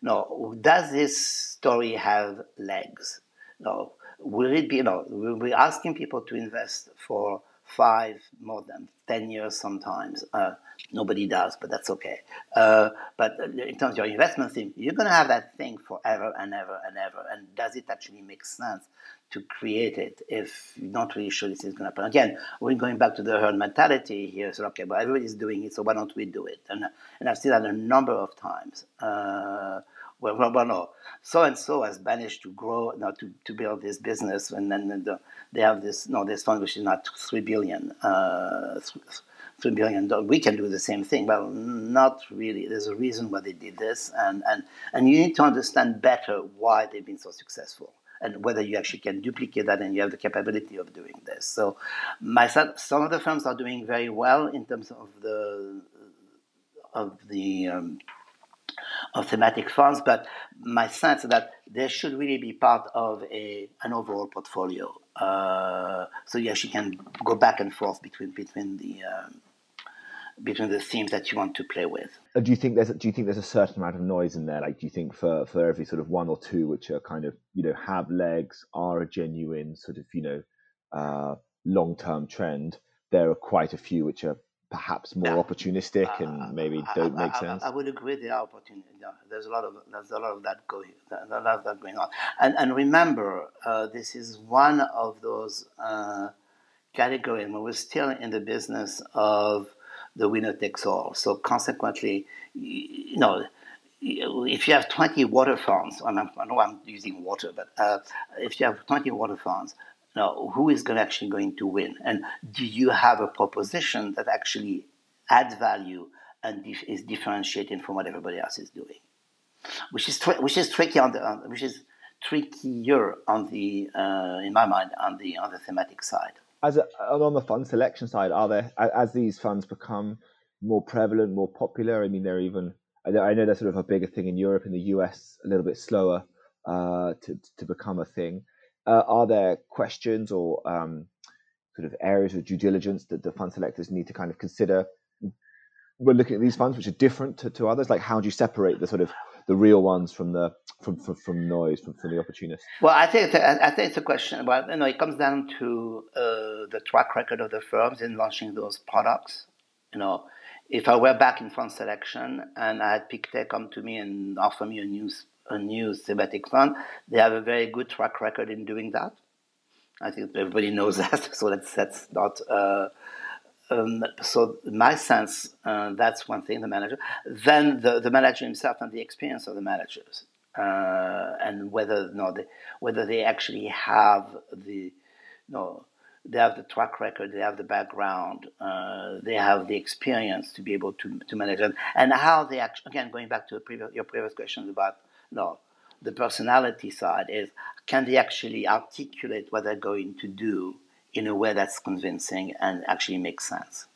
no, 0.00 0.56
does 0.60 0.90
this 0.90 1.24
story 1.24 1.92
have 1.92 2.44
legs? 2.58 3.20
No, 3.60 3.92
will 4.18 4.52
it 4.52 4.68
be, 4.68 4.76
you 4.76 4.82
know, 4.82 5.04
we're 5.08 5.54
asking 5.54 5.94
people 5.94 6.22
to 6.22 6.34
invest 6.34 6.88
for 7.06 7.42
five, 7.76 8.20
more 8.40 8.62
than 8.66 8.88
10 9.08 9.30
years 9.30 9.58
sometimes. 9.58 10.24
Uh, 10.32 10.52
nobody 10.92 11.26
does, 11.26 11.56
but 11.60 11.70
that's 11.70 11.90
okay. 11.90 12.20
Uh, 12.54 12.90
but 13.16 13.32
in 13.40 13.78
terms 13.78 13.92
of 13.92 13.96
your 13.98 14.06
investment 14.06 14.52
thing, 14.52 14.72
you're 14.76 14.94
going 14.94 15.08
to 15.08 15.14
have 15.14 15.28
that 15.28 15.56
thing 15.56 15.78
forever 15.78 16.32
and 16.38 16.54
ever 16.54 16.78
and 16.86 16.96
ever. 16.96 17.24
And 17.30 17.54
does 17.54 17.76
it 17.76 17.84
actually 17.90 18.22
make 18.22 18.44
sense 18.44 18.84
to 19.30 19.42
create 19.42 19.96
it 19.96 20.20
if 20.28 20.74
you're 20.76 20.90
not 20.90 21.16
really 21.16 21.30
sure 21.30 21.48
this 21.48 21.64
is 21.64 21.74
going 21.74 21.90
to 21.90 21.94
happen? 21.94 22.04
Again, 22.04 22.38
we're 22.60 22.74
going 22.74 22.98
back 22.98 23.16
to 23.16 23.22
the 23.22 23.38
herd 23.38 23.56
mentality 23.56 24.26
here. 24.30 24.52
So, 24.52 24.66
okay, 24.66 24.84
but 24.84 25.00
everybody's 25.00 25.34
doing 25.34 25.64
it, 25.64 25.74
so 25.74 25.82
why 25.82 25.94
don't 25.94 26.14
we 26.14 26.26
do 26.26 26.46
it? 26.46 26.60
And, 26.68 26.84
and 27.20 27.28
I've 27.28 27.38
seen 27.38 27.52
that 27.52 27.64
a 27.64 27.72
number 27.72 28.12
of 28.12 28.36
times. 28.36 28.86
Uh, 29.00 29.80
well, 30.22 30.52
well, 30.52 30.64
no, 30.64 30.90
so 31.20 31.42
and 31.42 31.58
so 31.58 31.82
has 31.82 32.00
managed 32.00 32.42
to 32.42 32.52
grow, 32.52 32.92
know, 32.92 33.12
to, 33.18 33.30
to 33.44 33.52
build 33.52 33.82
this 33.82 33.98
business, 33.98 34.52
and 34.52 34.70
then 34.70 34.88
the, 35.04 35.18
they 35.52 35.60
have 35.60 35.82
this, 35.82 36.08
no, 36.08 36.24
this 36.24 36.44
fund 36.44 36.60
which 36.60 36.76
is 36.76 36.84
not 36.84 37.08
three 37.18 37.40
billion, 37.40 37.92
uh, 38.02 38.78
three 39.60 39.72
billion. 39.72 40.08
We 40.26 40.38
can 40.38 40.56
do 40.56 40.68
the 40.68 40.78
same 40.78 41.02
thing. 41.02 41.26
Well, 41.26 41.50
not 41.50 42.20
really. 42.30 42.68
There's 42.68 42.86
a 42.86 42.94
reason 42.94 43.30
why 43.30 43.40
they 43.40 43.52
did 43.52 43.78
this, 43.78 44.12
and 44.16 44.42
and 44.48 44.62
and 44.92 45.08
you 45.08 45.18
need 45.18 45.34
to 45.36 45.42
understand 45.42 46.00
better 46.00 46.38
why 46.56 46.86
they've 46.86 47.04
been 47.04 47.18
so 47.18 47.32
successful 47.32 47.92
and 48.20 48.44
whether 48.44 48.62
you 48.62 48.76
actually 48.76 49.00
can 49.00 49.20
duplicate 49.20 49.66
that 49.66 49.82
and 49.82 49.96
you 49.96 50.00
have 50.00 50.12
the 50.12 50.16
capability 50.16 50.76
of 50.76 50.92
doing 50.92 51.20
this. 51.26 51.44
So, 51.44 51.76
myself, 52.20 52.78
some 52.78 53.02
of 53.02 53.10
the 53.10 53.18
firms 53.18 53.44
are 53.46 53.56
doing 53.56 53.84
very 53.84 54.08
well 54.08 54.46
in 54.46 54.64
terms 54.64 54.92
of 54.92 55.08
the 55.20 55.82
of 56.94 57.18
the 57.28 57.68
um, 57.68 57.98
of 59.14 59.28
thematic 59.28 59.68
funds, 59.70 60.00
but 60.04 60.26
my 60.60 60.88
sense 60.88 61.24
is 61.24 61.30
that 61.30 61.50
they 61.70 61.88
should 61.88 62.14
really 62.14 62.38
be 62.38 62.52
part 62.52 62.90
of 62.94 63.22
a 63.30 63.68
an 63.82 63.92
overall 63.92 64.26
portfolio. 64.26 64.92
Uh, 65.16 66.06
so 66.26 66.38
you 66.38 66.50
actually 66.50 66.72
can 66.72 66.98
go 67.24 67.34
back 67.34 67.60
and 67.60 67.74
forth 67.74 68.00
between 68.00 68.30
between 68.30 68.78
the 68.78 69.00
um, 69.04 69.40
between 70.42 70.70
the 70.70 70.80
themes 70.80 71.10
that 71.10 71.30
you 71.30 71.38
want 71.38 71.54
to 71.56 71.64
play 71.64 71.84
with. 71.84 72.10
Uh, 72.34 72.40
do 72.40 72.50
you 72.50 72.56
think 72.56 72.74
there's 72.74 72.90
a, 72.90 72.94
do 72.94 73.06
you 73.06 73.12
think 73.12 73.26
there's 73.26 73.36
a 73.36 73.42
certain 73.42 73.76
amount 73.76 73.96
of 73.96 74.02
noise 74.02 74.34
in 74.34 74.46
there? 74.46 74.60
Like, 74.60 74.80
do 74.80 74.86
you 74.86 74.90
think 74.90 75.14
for 75.14 75.44
for 75.46 75.68
every 75.68 75.84
sort 75.84 76.00
of 76.00 76.08
one 76.08 76.28
or 76.28 76.38
two 76.38 76.66
which 76.66 76.90
are 76.90 77.00
kind 77.00 77.24
of 77.24 77.34
you 77.54 77.62
know 77.62 77.74
have 77.74 78.10
legs, 78.10 78.64
are 78.72 79.02
a 79.02 79.08
genuine 79.08 79.76
sort 79.76 79.98
of 79.98 80.06
you 80.14 80.22
know 80.22 80.42
uh, 80.92 81.34
long 81.64 81.96
term 81.96 82.26
trend, 82.26 82.78
there 83.10 83.30
are 83.30 83.34
quite 83.34 83.74
a 83.74 83.78
few 83.78 84.04
which 84.04 84.24
are 84.24 84.38
perhaps 84.70 85.14
more 85.14 85.44
opportunistic 85.44 86.20
and 86.20 86.42
uh, 86.42 86.52
maybe 86.52 86.82
don't 86.94 87.16
I, 87.18 87.26
make 87.26 87.36
sense. 87.36 87.62
I, 87.62 87.70
would 87.70 87.86
agree. 87.86 88.16
There 88.16 88.34
are 88.34 88.42
opportunities. 88.42 88.91
There's 89.32 89.46
a 89.46 89.50
lot 89.50 89.64
of 89.64 89.72
there's 89.90 90.10
a 90.10 90.18
lot 90.18 90.36
of 90.36 90.42
that 90.42 90.68
going. 90.68 90.92
A 91.10 91.40
lot 91.40 91.46
of 91.46 91.64
that 91.64 91.80
going 91.80 91.96
on. 91.96 92.08
And 92.38 92.54
and 92.58 92.76
remember, 92.76 93.48
uh, 93.64 93.86
this 93.86 94.14
is 94.14 94.38
one 94.38 94.80
of 94.80 95.22
those 95.22 95.66
uh, 95.82 96.28
categories 96.92 97.50
where 97.50 97.62
we're 97.62 97.72
still 97.72 98.10
in 98.10 98.28
the 98.28 98.40
business 98.40 99.00
of 99.14 99.68
the 100.14 100.28
winner 100.28 100.52
takes 100.52 100.84
all. 100.84 101.14
So 101.14 101.36
consequently, 101.36 102.26
you 102.54 103.16
know. 103.16 103.44
If 104.04 104.66
you 104.66 104.74
have 104.74 104.88
20 104.88 105.26
water 105.26 105.56
funds, 105.56 106.02
I 106.04 106.10
know 106.10 106.58
I'm 106.58 106.80
using 106.84 107.22
water, 107.22 107.52
but 107.54 107.68
uh, 107.78 108.00
if 108.36 108.58
you 108.58 108.66
have 108.66 108.84
20 108.84 109.12
water 109.12 109.36
funds, 109.36 109.76
now, 110.16 110.50
who 110.54 110.68
is 110.70 110.82
going 110.82 110.98
actually 110.98 111.30
going 111.30 111.56
to 111.56 111.66
win? 111.68 111.94
And 112.04 112.24
do 112.50 112.66
you 112.66 112.90
have 112.90 113.20
a 113.20 113.28
proposition 113.28 114.14
that 114.14 114.26
actually 114.26 114.86
adds 115.30 115.54
value 115.54 116.08
and 116.42 116.64
is 116.88 117.02
differentiating 117.04 117.80
from 117.80 117.94
what 117.94 118.08
everybody 118.08 118.40
else 118.40 118.58
is 118.58 118.70
doing? 118.70 118.98
Which 119.90 120.08
is 120.08 120.18
tri- 120.18 120.38
which 120.38 120.56
is 120.56 120.70
tricky 120.70 120.98
on 120.98 121.12
the 121.12 121.20
which 121.46 121.62
is 121.62 121.82
trickier 122.22 123.14
on 123.28 123.46
the 123.50 123.88
uh, 123.94 124.38
in 124.44 124.52
my 124.52 124.66
mind 124.66 124.90
on 125.00 125.18
the 125.18 125.38
on 125.38 125.50
the 125.52 125.58
thematic 125.58 126.02
side. 126.02 126.34
As 126.62 126.76
a, 126.76 126.86
on 127.00 127.34
the 127.34 127.40
fund 127.40 127.66
selection 127.66 128.06
side, 128.06 128.30
are 128.30 128.48
there 128.48 128.72
as 128.78 129.12
these 129.12 129.38
funds 129.38 129.66
become 129.66 130.18
more 130.60 130.82
prevalent, 130.82 131.32
more 131.32 131.48
popular? 131.48 132.04
I 132.04 132.08
mean, 132.08 132.22
they're 132.22 132.40
even 132.40 132.74
I 133.06 133.34
know 133.34 133.46
they're 133.46 133.54
sort 133.54 133.70
of 133.70 133.76
a 133.76 133.82
bigger 133.82 134.06
thing 134.06 134.28
in 134.28 134.36
Europe, 134.36 134.64
in 134.66 134.72
the 134.72 134.80
US, 134.94 135.38
a 135.44 135.48
little 135.48 135.64
bit 135.64 135.76
slower 135.76 136.24
uh, 136.66 137.14
to 137.22 137.38
to 137.58 137.64
become 137.64 137.98
a 137.98 138.04
thing. 138.04 138.44
Uh, 138.86 139.02
are 139.06 139.26
there 139.26 139.58
questions 139.68 140.32
or 140.32 140.60
um, 140.66 141.06
sort 141.76 141.86
of 141.86 141.94
areas 142.00 142.34
of 142.34 142.44
due 142.44 142.56
diligence 142.56 143.04
that 143.06 143.22
the 143.22 143.32
fund 143.32 143.52
selectors 143.52 143.90
need 143.90 144.06
to 144.08 144.12
kind 144.12 144.30
of 144.30 144.38
consider 144.38 144.86
We're 145.98 146.14
looking 146.14 146.34
at 146.34 146.40
these 146.40 146.56
funds, 146.56 146.76
which 146.76 146.88
are 146.88 146.92
different 147.06 147.38
to, 147.38 147.50
to 147.50 147.68
others? 147.68 147.88
Like, 147.88 148.00
how 148.00 148.20
do 148.20 148.26
you 148.26 148.32
separate 148.32 148.80
the 148.80 148.86
sort 148.86 149.02
of 149.02 149.12
the 149.46 149.56
real 149.56 149.82
ones 149.82 150.12
from 150.12 150.32
the 150.32 150.52
from 150.80 150.96
from, 150.96 151.14
from 151.14 151.48
noise 151.48 151.80
from, 151.80 151.94
from 151.94 152.10
the 152.10 152.18
opportunists? 152.18 152.66
Well, 152.80 152.94
I 152.94 153.06
think 153.06 153.34
I 153.34 153.70
think 153.70 153.88
it's 153.88 153.96
a 153.96 154.02
question. 154.02 154.44
Well, 154.46 154.70
you 154.70 154.76
know, 154.76 154.86
it 154.86 154.98
comes 154.98 155.16
down 155.16 155.48
to 155.58 156.04
uh, 156.14 156.20
the 156.70 156.80
track 156.84 157.14
record 157.16 157.40
of 157.40 157.50
the 157.50 157.60
firms 157.60 158.00
in 158.00 158.16
launching 158.16 158.54
those 158.54 158.78
products. 158.78 159.46
You 159.92 160.00
know, 160.00 160.24
if 160.70 160.88
I 160.88 160.96
were 160.96 161.14
back 161.14 161.40
in 161.40 161.50
fund 161.50 161.70
selection 161.70 162.42
and 162.56 162.82
I 162.82 162.94
had 162.94 163.08
Pictet 163.08 163.48
come 163.48 163.68
to 163.70 163.82
me 163.82 163.98
and 163.98 164.38
offer 164.38 164.64
me 164.64 164.78
a 164.78 164.84
new 164.84 165.10
a 165.50 165.58
new 165.58 165.94
thematic 165.94 166.48
fund. 166.48 166.76
They 167.08 167.18
have 167.18 167.32
a 167.32 167.40
very 167.40 167.66
good 167.66 167.88
track 167.88 168.20
record 168.20 168.50
in 168.50 168.64
doing 168.64 168.92
that. 168.92 169.12
I 170.00 170.10
think 170.10 170.32
everybody 170.36 170.70
knows 170.70 170.96
that, 171.02 171.34
so 171.34 171.50
that's 171.50 171.74
that's 171.74 172.08
not. 172.12 172.40
Uh, 172.48 172.88
um, 173.70 174.04
so 174.20 174.56
my 174.64 174.94
sense, 174.94 175.54
uh, 175.64 175.92
that's 175.94 176.28
one 176.28 176.42
thing. 176.42 176.60
The 176.60 176.68
manager, 176.68 176.98
then 177.26 177.80
the, 177.80 178.00
the 178.00 178.10
manager 178.10 178.44
himself 178.44 178.78
and 178.80 178.92
the 178.92 179.00
experience 179.00 179.46
of 179.46 179.54
the 179.54 179.62
managers, 179.62 180.24
uh, 180.56 181.32
and 181.42 181.72
whether 181.72 182.10
no, 182.12 182.32
they, 182.32 182.44
whether 182.80 183.06
they 183.06 183.24
actually 183.24 183.66
have 183.68 184.36
the, 184.52 184.92
no, 185.48 185.86
they 186.24 186.38
have 186.38 186.56
the 186.56 186.64
track 186.64 187.00
record, 187.00 187.32
they 187.32 187.40
have 187.40 187.56
the 187.56 187.64
background, 187.64 188.48
uh, 188.60 189.18
they 189.22 189.34
have 189.34 189.68
the 189.68 189.76
experience 189.76 190.52
to 190.52 190.62
be 190.62 190.74
able 190.74 190.92
to 190.94 191.20
to 191.28 191.36
manage 191.36 191.60
it, 191.60 191.74
and 191.94 192.12
how 192.12 192.44
they 192.44 192.58
actually 192.58 192.90
again 192.90 193.10
going 193.10 193.28
back 193.28 193.48
to 193.48 193.58
previous, 193.60 193.92
your 193.94 194.04
previous 194.04 194.34
questions 194.34 194.68
about 194.68 194.96
no, 195.30 195.58
the 196.02 196.12
personality 196.12 196.90
side 196.90 197.26
is 197.28 197.50
can 197.86 198.04
they 198.04 198.16
actually 198.16 198.68
articulate 198.68 199.46
what 199.50 199.64
they're 199.64 199.76
going 199.76 200.14
to 200.20 200.28
do 200.28 200.74
in 201.14 201.26
a 201.26 201.34
way 201.34 201.52
that's 201.52 201.78
convincing 201.78 202.54
and 202.60 202.84
actually 202.86 203.18
makes 203.18 203.48
sense. 203.48 203.86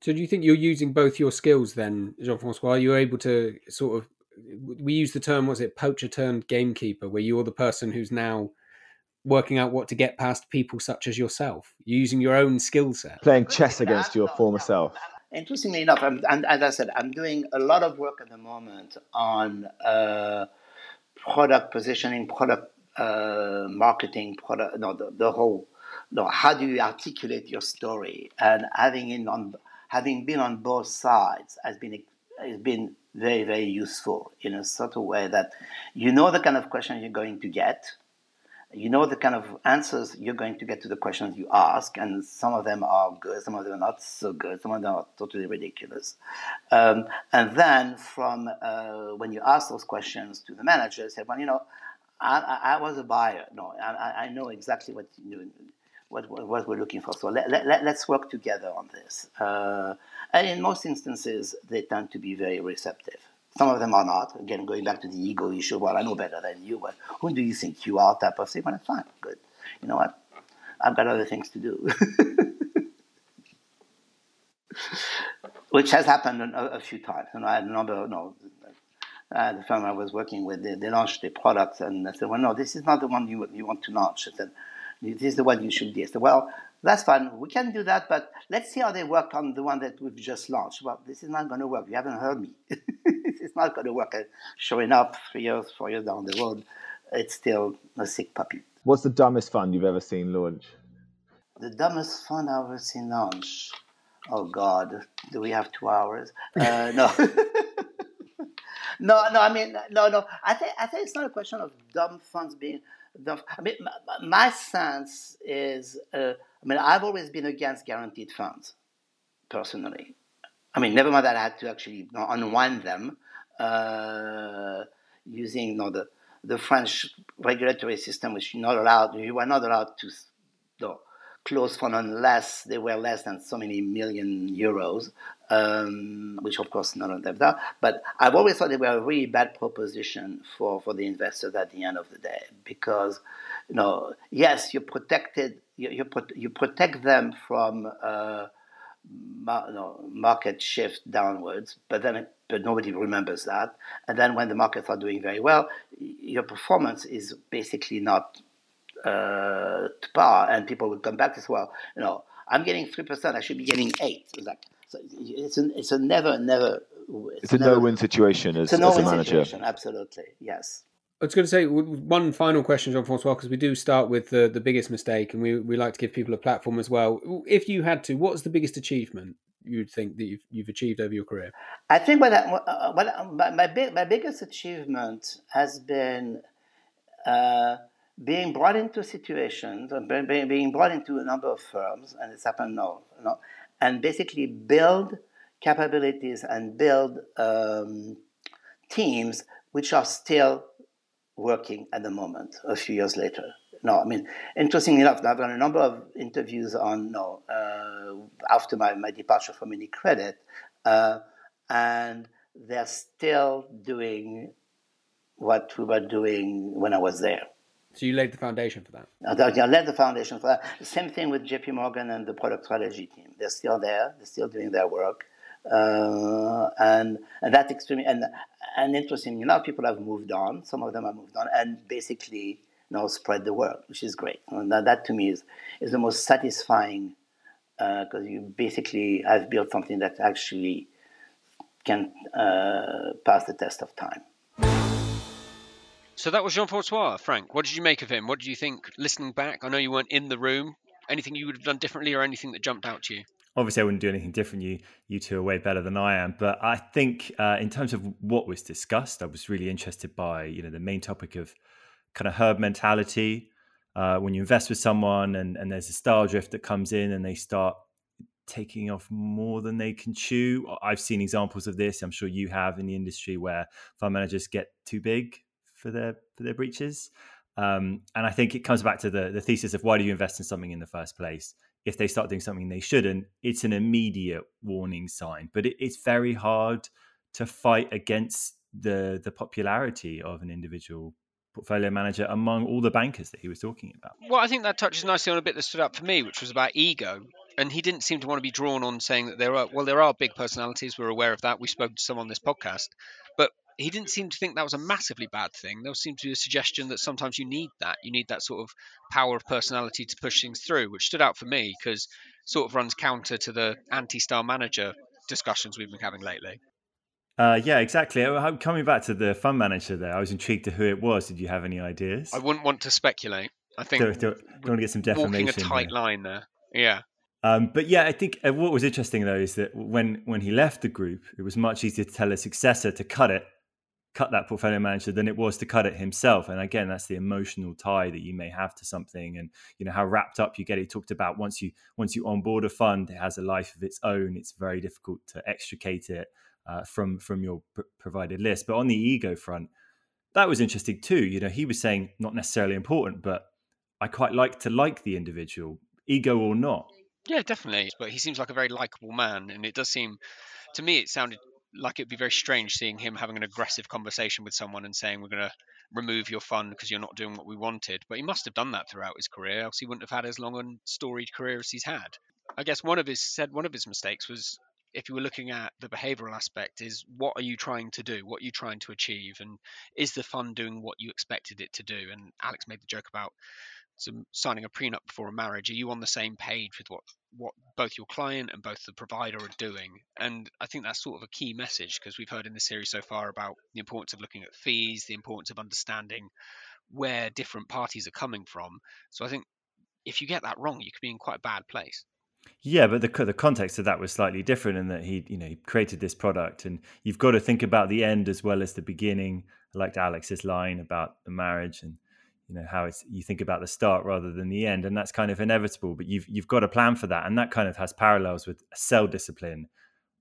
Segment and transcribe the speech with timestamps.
[0.00, 2.70] So, do you think you're using both your skills then, Jean Francois?
[2.70, 4.08] Are You're able to sort of,
[4.80, 8.50] we use the term, was it poacher turned gamekeeper, where you're the person who's now
[9.24, 12.92] working out what to get past people such as yourself, You're using your own skill
[12.94, 14.94] set, playing chess against your former self.
[15.32, 18.38] Interestingly enough, I'm, I'm, as I said, I'm doing a lot of work at the
[18.38, 19.66] moment on.
[19.84, 20.46] Uh,
[21.22, 25.68] product positioning, product uh, marketing, product, no, the, the whole,
[26.12, 28.30] no, how do you articulate your story?
[28.38, 29.54] And having in on,
[29.88, 32.02] having been on both sides has been
[32.38, 35.52] has been very very useful in a sort of way that
[35.94, 37.84] you know the kind of question you're going to get,
[38.74, 41.96] you know the kind of answers you're going to get to the questions you ask,
[41.96, 44.82] and some of them are good, some of them are not so good, some of
[44.82, 46.16] them are totally ridiculous.
[46.70, 51.38] Um, and then from uh, when you ask those questions to the manager, say, well,
[51.38, 51.62] you know,
[52.20, 53.46] I, I, was a buyer.
[53.52, 55.50] No, I, I know exactly what you
[56.12, 57.14] what, what we're looking for.
[57.14, 59.28] So let, let, let's work together on this.
[59.40, 59.94] Uh,
[60.32, 63.16] and in most instances, they tend to be very receptive.
[63.56, 64.38] Some of them are not.
[64.38, 67.34] Again, going back to the ego issue, well, I know better than you, but who
[67.34, 68.18] do you think you are?
[68.18, 68.62] Type of thing.
[68.64, 69.38] Well, fine, good.
[69.80, 70.18] You know what?
[70.80, 71.88] I've got other things to do.
[75.70, 77.28] Which has happened a, a, few times.
[77.32, 78.34] And I had a number, no,
[79.34, 82.28] uh, the firm I was working with, they, they launched a product, and I said,
[82.28, 84.28] well, no, this is not the one you, you want to launch.
[84.32, 84.50] I said,
[85.02, 86.06] this is the one you should do.
[86.14, 86.48] Well,
[86.82, 87.36] that's fine.
[87.38, 90.14] We can do that, but let's see how they work on the one that we've
[90.14, 90.82] just launched.
[90.82, 91.86] Well, this is not going to work.
[91.88, 92.50] You haven't heard me.
[93.04, 94.14] it's not going to work.
[94.56, 96.64] Showing up three years, four years down the road,
[97.12, 98.62] it's still a sick puppy.
[98.84, 100.66] What's the dumbest fund you've ever seen launch?
[101.60, 103.70] The dumbest fund I've ever seen launch.
[104.30, 106.32] Oh God, do we have two hours?
[106.58, 107.10] Uh, no.
[109.00, 109.40] no, no.
[109.40, 110.24] I mean, no, no.
[110.44, 112.80] I think I think it's not a question of dumb funds being
[113.20, 113.40] dumb.
[113.58, 113.92] I mean, my,
[114.26, 118.74] my sense is, uh, I mean, I've always been against guaranteed funds,
[119.48, 120.14] personally.
[120.74, 123.16] I mean, never mind that I had to actually unwind them
[123.58, 124.84] uh,
[125.26, 126.08] using you know, the
[126.44, 127.06] the French
[127.38, 131.00] regulatory system, which not allowed, you were not allowed to you know,
[131.44, 135.12] close fund unless they were less than so many million euros,
[135.52, 137.58] um, which of course none of them are.
[137.80, 141.70] But I've always thought they were a really bad proposition for, for the investors at
[141.72, 143.20] the end of the day because,
[143.68, 147.90] you know, yes, you protected, you, you, you protect them from.
[148.02, 148.46] Uh,
[149.44, 153.74] no, market shift downwards, but then it, but nobody remembers that.
[154.06, 158.40] And then when the markets are doing very well, your performance is basically not
[159.04, 161.72] uh, to par, and people would come back as well.
[161.96, 163.36] You know, I'm getting three percent.
[163.36, 164.26] I should be getting eight.
[164.38, 164.70] Exactly.
[164.92, 166.82] So it's a it's a never never.
[167.08, 169.44] It's, it's a, a no-win situation as, no as a manager.
[169.44, 170.84] Situation, absolutely, yes.
[171.20, 174.28] I was going to say one final question, Jean Francois, because we do start with
[174.30, 177.20] the, the biggest mistake, and we, we like to give people a platform as well.
[177.46, 181.14] If you had to, what's the biggest achievement you'd think that you've, you've achieved over
[181.14, 181.52] your career?
[181.88, 186.42] I think what, I, what uh, uh, my, my, big, my biggest achievement has been
[187.24, 187.76] uh,
[188.22, 192.44] being brought into situations, uh, being, being brought into a number of firms, and it's
[192.44, 193.38] happened now, you know,
[193.82, 195.18] and basically build
[195.60, 198.16] capabilities and build um,
[198.88, 200.64] teams which are still
[201.36, 203.42] working at the moment, a few years later.
[203.82, 208.76] No, I mean, interestingly enough, I've done a number of interviews on no uh, after
[208.76, 210.34] my, my departure from UniCredit,
[210.84, 211.18] uh,
[211.68, 214.52] and they're still doing
[215.34, 217.42] what we were doing when I was there.
[217.94, 219.60] So you laid the foundation for that.
[219.60, 220.62] I laid the foundation for that.
[220.86, 223.28] Same thing with JP Morgan and the product strategy team.
[223.38, 224.14] They're still there.
[224.16, 225.24] They're still doing their work,
[225.70, 228.24] uh, and and that's extremely and
[228.76, 230.64] and interestingly enough, people have moved on.
[230.64, 234.40] Some of them have moved on, and basically now spread the word, which is great.
[234.48, 235.44] And that, that to me is
[235.80, 237.14] is the most satisfying
[237.78, 240.88] because uh, you basically have built something that actually
[241.84, 244.22] can uh, pass the test of time.
[246.22, 247.16] So that was Jean Francois.
[247.16, 248.28] Frank, what did you make of him?
[248.28, 249.64] What did you think listening back?
[249.64, 250.76] I know you weren't in the room.
[251.10, 253.24] Anything you would have done differently or anything that jumped out to you?
[253.56, 254.62] Obviously, I wouldn't do anything different.
[254.62, 256.36] You, you two are way better than I am.
[256.38, 260.44] But I think, uh, in terms of what was discussed, I was really interested by
[260.44, 261.52] you know the main topic of
[262.14, 263.50] kind of herd mentality.
[263.96, 267.10] Uh, when you invest with someone and, and there's a style drift that comes in
[267.10, 267.74] and they start
[268.46, 270.68] taking off more than they can chew.
[270.84, 272.00] I've seen examples of this.
[272.00, 273.66] I'm sure you have in the industry where
[273.98, 275.36] fund managers get too big
[275.82, 277.10] for their for their breaches.
[277.56, 280.12] Um, and I think it comes back to the the thesis of why do you
[280.12, 281.54] invest in something in the first place?
[281.84, 285.50] If they start doing something they shouldn't, it's an immediate warning sign.
[285.52, 286.88] But it, it's very hard
[287.34, 291.14] to fight against the the popularity of an individual
[291.54, 294.12] portfolio manager among all the bankers that he was talking about.
[294.28, 296.40] Well, I think that touches nicely on a bit that stood out for me, which
[296.40, 297.22] was about ego.
[297.58, 299.84] And he didn't seem to want to be drawn on saying that there are well,
[299.84, 300.98] there are big personalities.
[300.98, 301.60] We're aware of that.
[301.60, 302.88] We spoke to some on this podcast,
[303.78, 305.82] he didn't seem to think that was a massively bad thing.
[305.82, 307.98] There seemed to be a suggestion that sometimes you need that.
[308.02, 308.70] You need that sort of
[309.10, 312.08] power of personality to push things through, which stood out for me because
[312.44, 314.94] sort of runs counter to the anti-star manager
[315.28, 316.60] discussions we've been having lately.
[317.38, 318.24] Uh, yeah, exactly.
[318.24, 321.28] Uh, coming back to the fund manager there, I was intrigued to who it was.
[321.28, 322.30] Did you have any ideas?
[322.34, 323.50] I wouldn't want to speculate.
[323.78, 325.46] I think do, do, do want to get some defamation.
[325.46, 326.00] Walking a tight there.
[326.00, 326.46] line there.
[326.74, 327.00] Yeah.
[327.42, 330.50] Um, but yeah, I think uh, what was interesting though is that when when he
[330.50, 333.44] left the group, it was much easier to tell a successor to cut it
[334.14, 336.48] cut that portfolio manager than it was to cut it himself.
[336.48, 339.92] And again, that's the emotional tie that you may have to something, and you know
[339.92, 340.78] how wrapped up you get.
[340.78, 343.82] He talked about once you once you onboard a fund, it has a life of
[343.82, 344.36] its own.
[344.36, 346.28] It's very difficult to extricate it
[346.66, 348.66] uh, from from your pr- provided list.
[348.66, 349.70] But on the ego front,
[350.34, 351.24] that was interesting too.
[351.24, 353.44] You know, he was saying not necessarily important, but
[354.00, 356.90] I quite like to like the individual, ego or not.
[357.28, 357.90] Yeah, definitely.
[357.98, 360.18] But he seems like a very likable man, and it does seem
[360.74, 361.38] to me it sounded
[361.74, 365.20] like it'd be very strange seeing him having an aggressive conversation with someone and saying
[365.20, 365.52] we're going to
[365.92, 368.02] remove your fund because you're not doing what we wanted.
[368.08, 370.38] But he must have done that throughout his career, else he wouldn't have had as
[370.38, 372.16] long and storied career as he's had.
[372.56, 374.58] I guess one of his said one of his mistakes was
[374.94, 378.20] if you were looking at the behavioral aspect is what are you trying to do
[378.24, 379.58] what are you trying to achieve and
[379.96, 383.08] is the fund doing what you expected it to do and alex made the joke
[383.08, 383.32] about
[384.02, 387.02] some signing a prenup before a marriage are you on the same page with what
[387.36, 391.16] what both your client and both the provider are doing and i think that's sort
[391.16, 394.12] of a key message because we've heard in the series so far about the importance
[394.12, 396.28] of looking at fees the importance of understanding
[396.90, 398.78] where different parties are coming from
[399.10, 399.44] so i think
[400.04, 402.04] if you get that wrong, you could be in quite a bad place.
[402.62, 405.46] Yeah, but the the context of that was slightly different in that he, you know,
[405.46, 408.72] he created this product, and you've got to think about the end as well as
[408.72, 409.44] the beginning.
[409.74, 411.96] I liked Alex's line about the marriage and
[412.48, 415.12] you know how it's you think about the start rather than the end, and that's
[415.12, 415.94] kind of inevitable.
[415.94, 418.62] But you've you've got a plan for that, and that kind of has parallels with
[418.74, 419.68] sell discipline.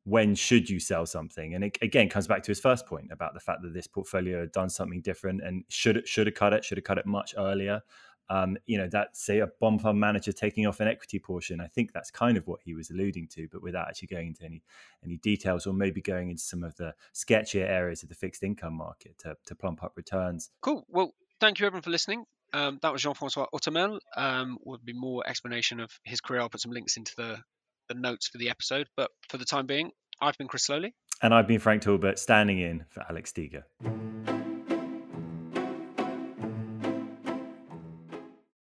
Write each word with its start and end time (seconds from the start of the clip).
When 0.04 0.34
should 0.34 0.68
you 0.68 0.80
sell 0.80 1.06
something? 1.06 1.54
And 1.54 1.64
it 1.64 1.78
again 1.82 2.10
comes 2.10 2.28
back 2.28 2.42
to 2.44 2.52
his 2.52 2.60
first 2.60 2.88
point 2.88 3.10
about 3.12 3.36
the 3.36 3.40
fact 3.40 3.62
that 3.62 3.74
this 3.74 3.86
portfolio 3.86 4.40
had 4.40 4.52
done 4.52 4.70
something 4.70 5.02
different 5.02 5.42
and 5.44 5.64
should 5.70 6.08
should 6.08 6.28
have 6.28 6.36
cut 6.36 6.54
it, 6.54 6.66
should 6.66 6.78
have 6.78 6.86
cut 6.86 6.98
it 6.98 7.06
much 7.06 7.36
earlier 7.38 7.82
um, 8.32 8.58
you 8.66 8.78
know, 8.78 8.88
that 8.88 9.18
say 9.18 9.40
a 9.40 9.48
bond 9.60 9.82
fund 9.82 10.00
manager 10.00 10.32
taking 10.32 10.66
off 10.66 10.80
an 10.80 10.88
equity 10.88 11.20
portion. 11.20 11.60
I 11.60 11.68
think 11.68 11.92
that's 11.92 12.10
kind 12.10 12.38
of 12.38 12.48
what 12.48 12.62
he 12.64 12.74
was 12.74 12.90
alluding 12.90 13.28
to, 13.34 13.50
but 13.52 13.62
without 13.62 13.90
actually 13.90 14.08
going 14.08 14.28
into 14.28 14.46
any 14.46 14.64
any 15.04 15.18
details 15.18 15.68
or 15.68 15.74
maybe 15.74 16.02
going 16.02 16.30
into 16.30 16.42
some 16.42 16.64
of 16.64 16.74
the 16.78 16.94
sketchier 17.14 17.68
areas 17.68 18.04
of 18.04 18.10
the 18.10 18.16
fixed 18.16 18.42
income 18.42 18.74
market 18.74 19.18
to, 19.20 19.36
to 19.46 19.54
plump 19.54 19.84
up 19.84 19.92
returns. 19.98 20.50
Cool. 20.62 20.86
Well, 20.88 21.14
thank 21.42 21.60
you 21.60 21.66
everyone 21.66 21.82
for 21.82 21.90
listening. 21.90 22.24
Um, 22.54 22.78
that 22.84 22.94
was 22.94 23.02
Jean-Francois 23.02 23.48
Automel. 23.54 24.00
Um, 24.16 24.58
would 24.64 24.86
be 24.86 24.94
more 24.94 25.24
explanation 25.28 25.80
of 25.80 25.92
his 26.04 26.22
career. 26.22 26.42
I'll 26.42 26.50
put 26.50 26.62
some 26.62 26.72
links 26.72 26.96
into 26.98 27.14
the, 27.18 27.40
the 27.90 27.96
notes 27.96 28.28
for 28.28 28.38
the 28.38 28.50
episode. 28.50 28.88
But 28.96 29.10
for 29.28 29.38
the 29.38 29.46
time 29.46 29.66
being, 29.66 29.92
I've 30.22 30.38
been 30.38 30.48
Chris 30.48 30.68
Sloley. 30.68 30.92
And 31.22 31.34
I've 31.34 31.48
been 31.48 31.60
Frank 31.60 31.82
Talbot, 31.82 32.20
standing 32.20 32.60
in 32.60 32.86
for 32.90 33.04
Alex 33.10 33.32
Steger. 33.32 33.66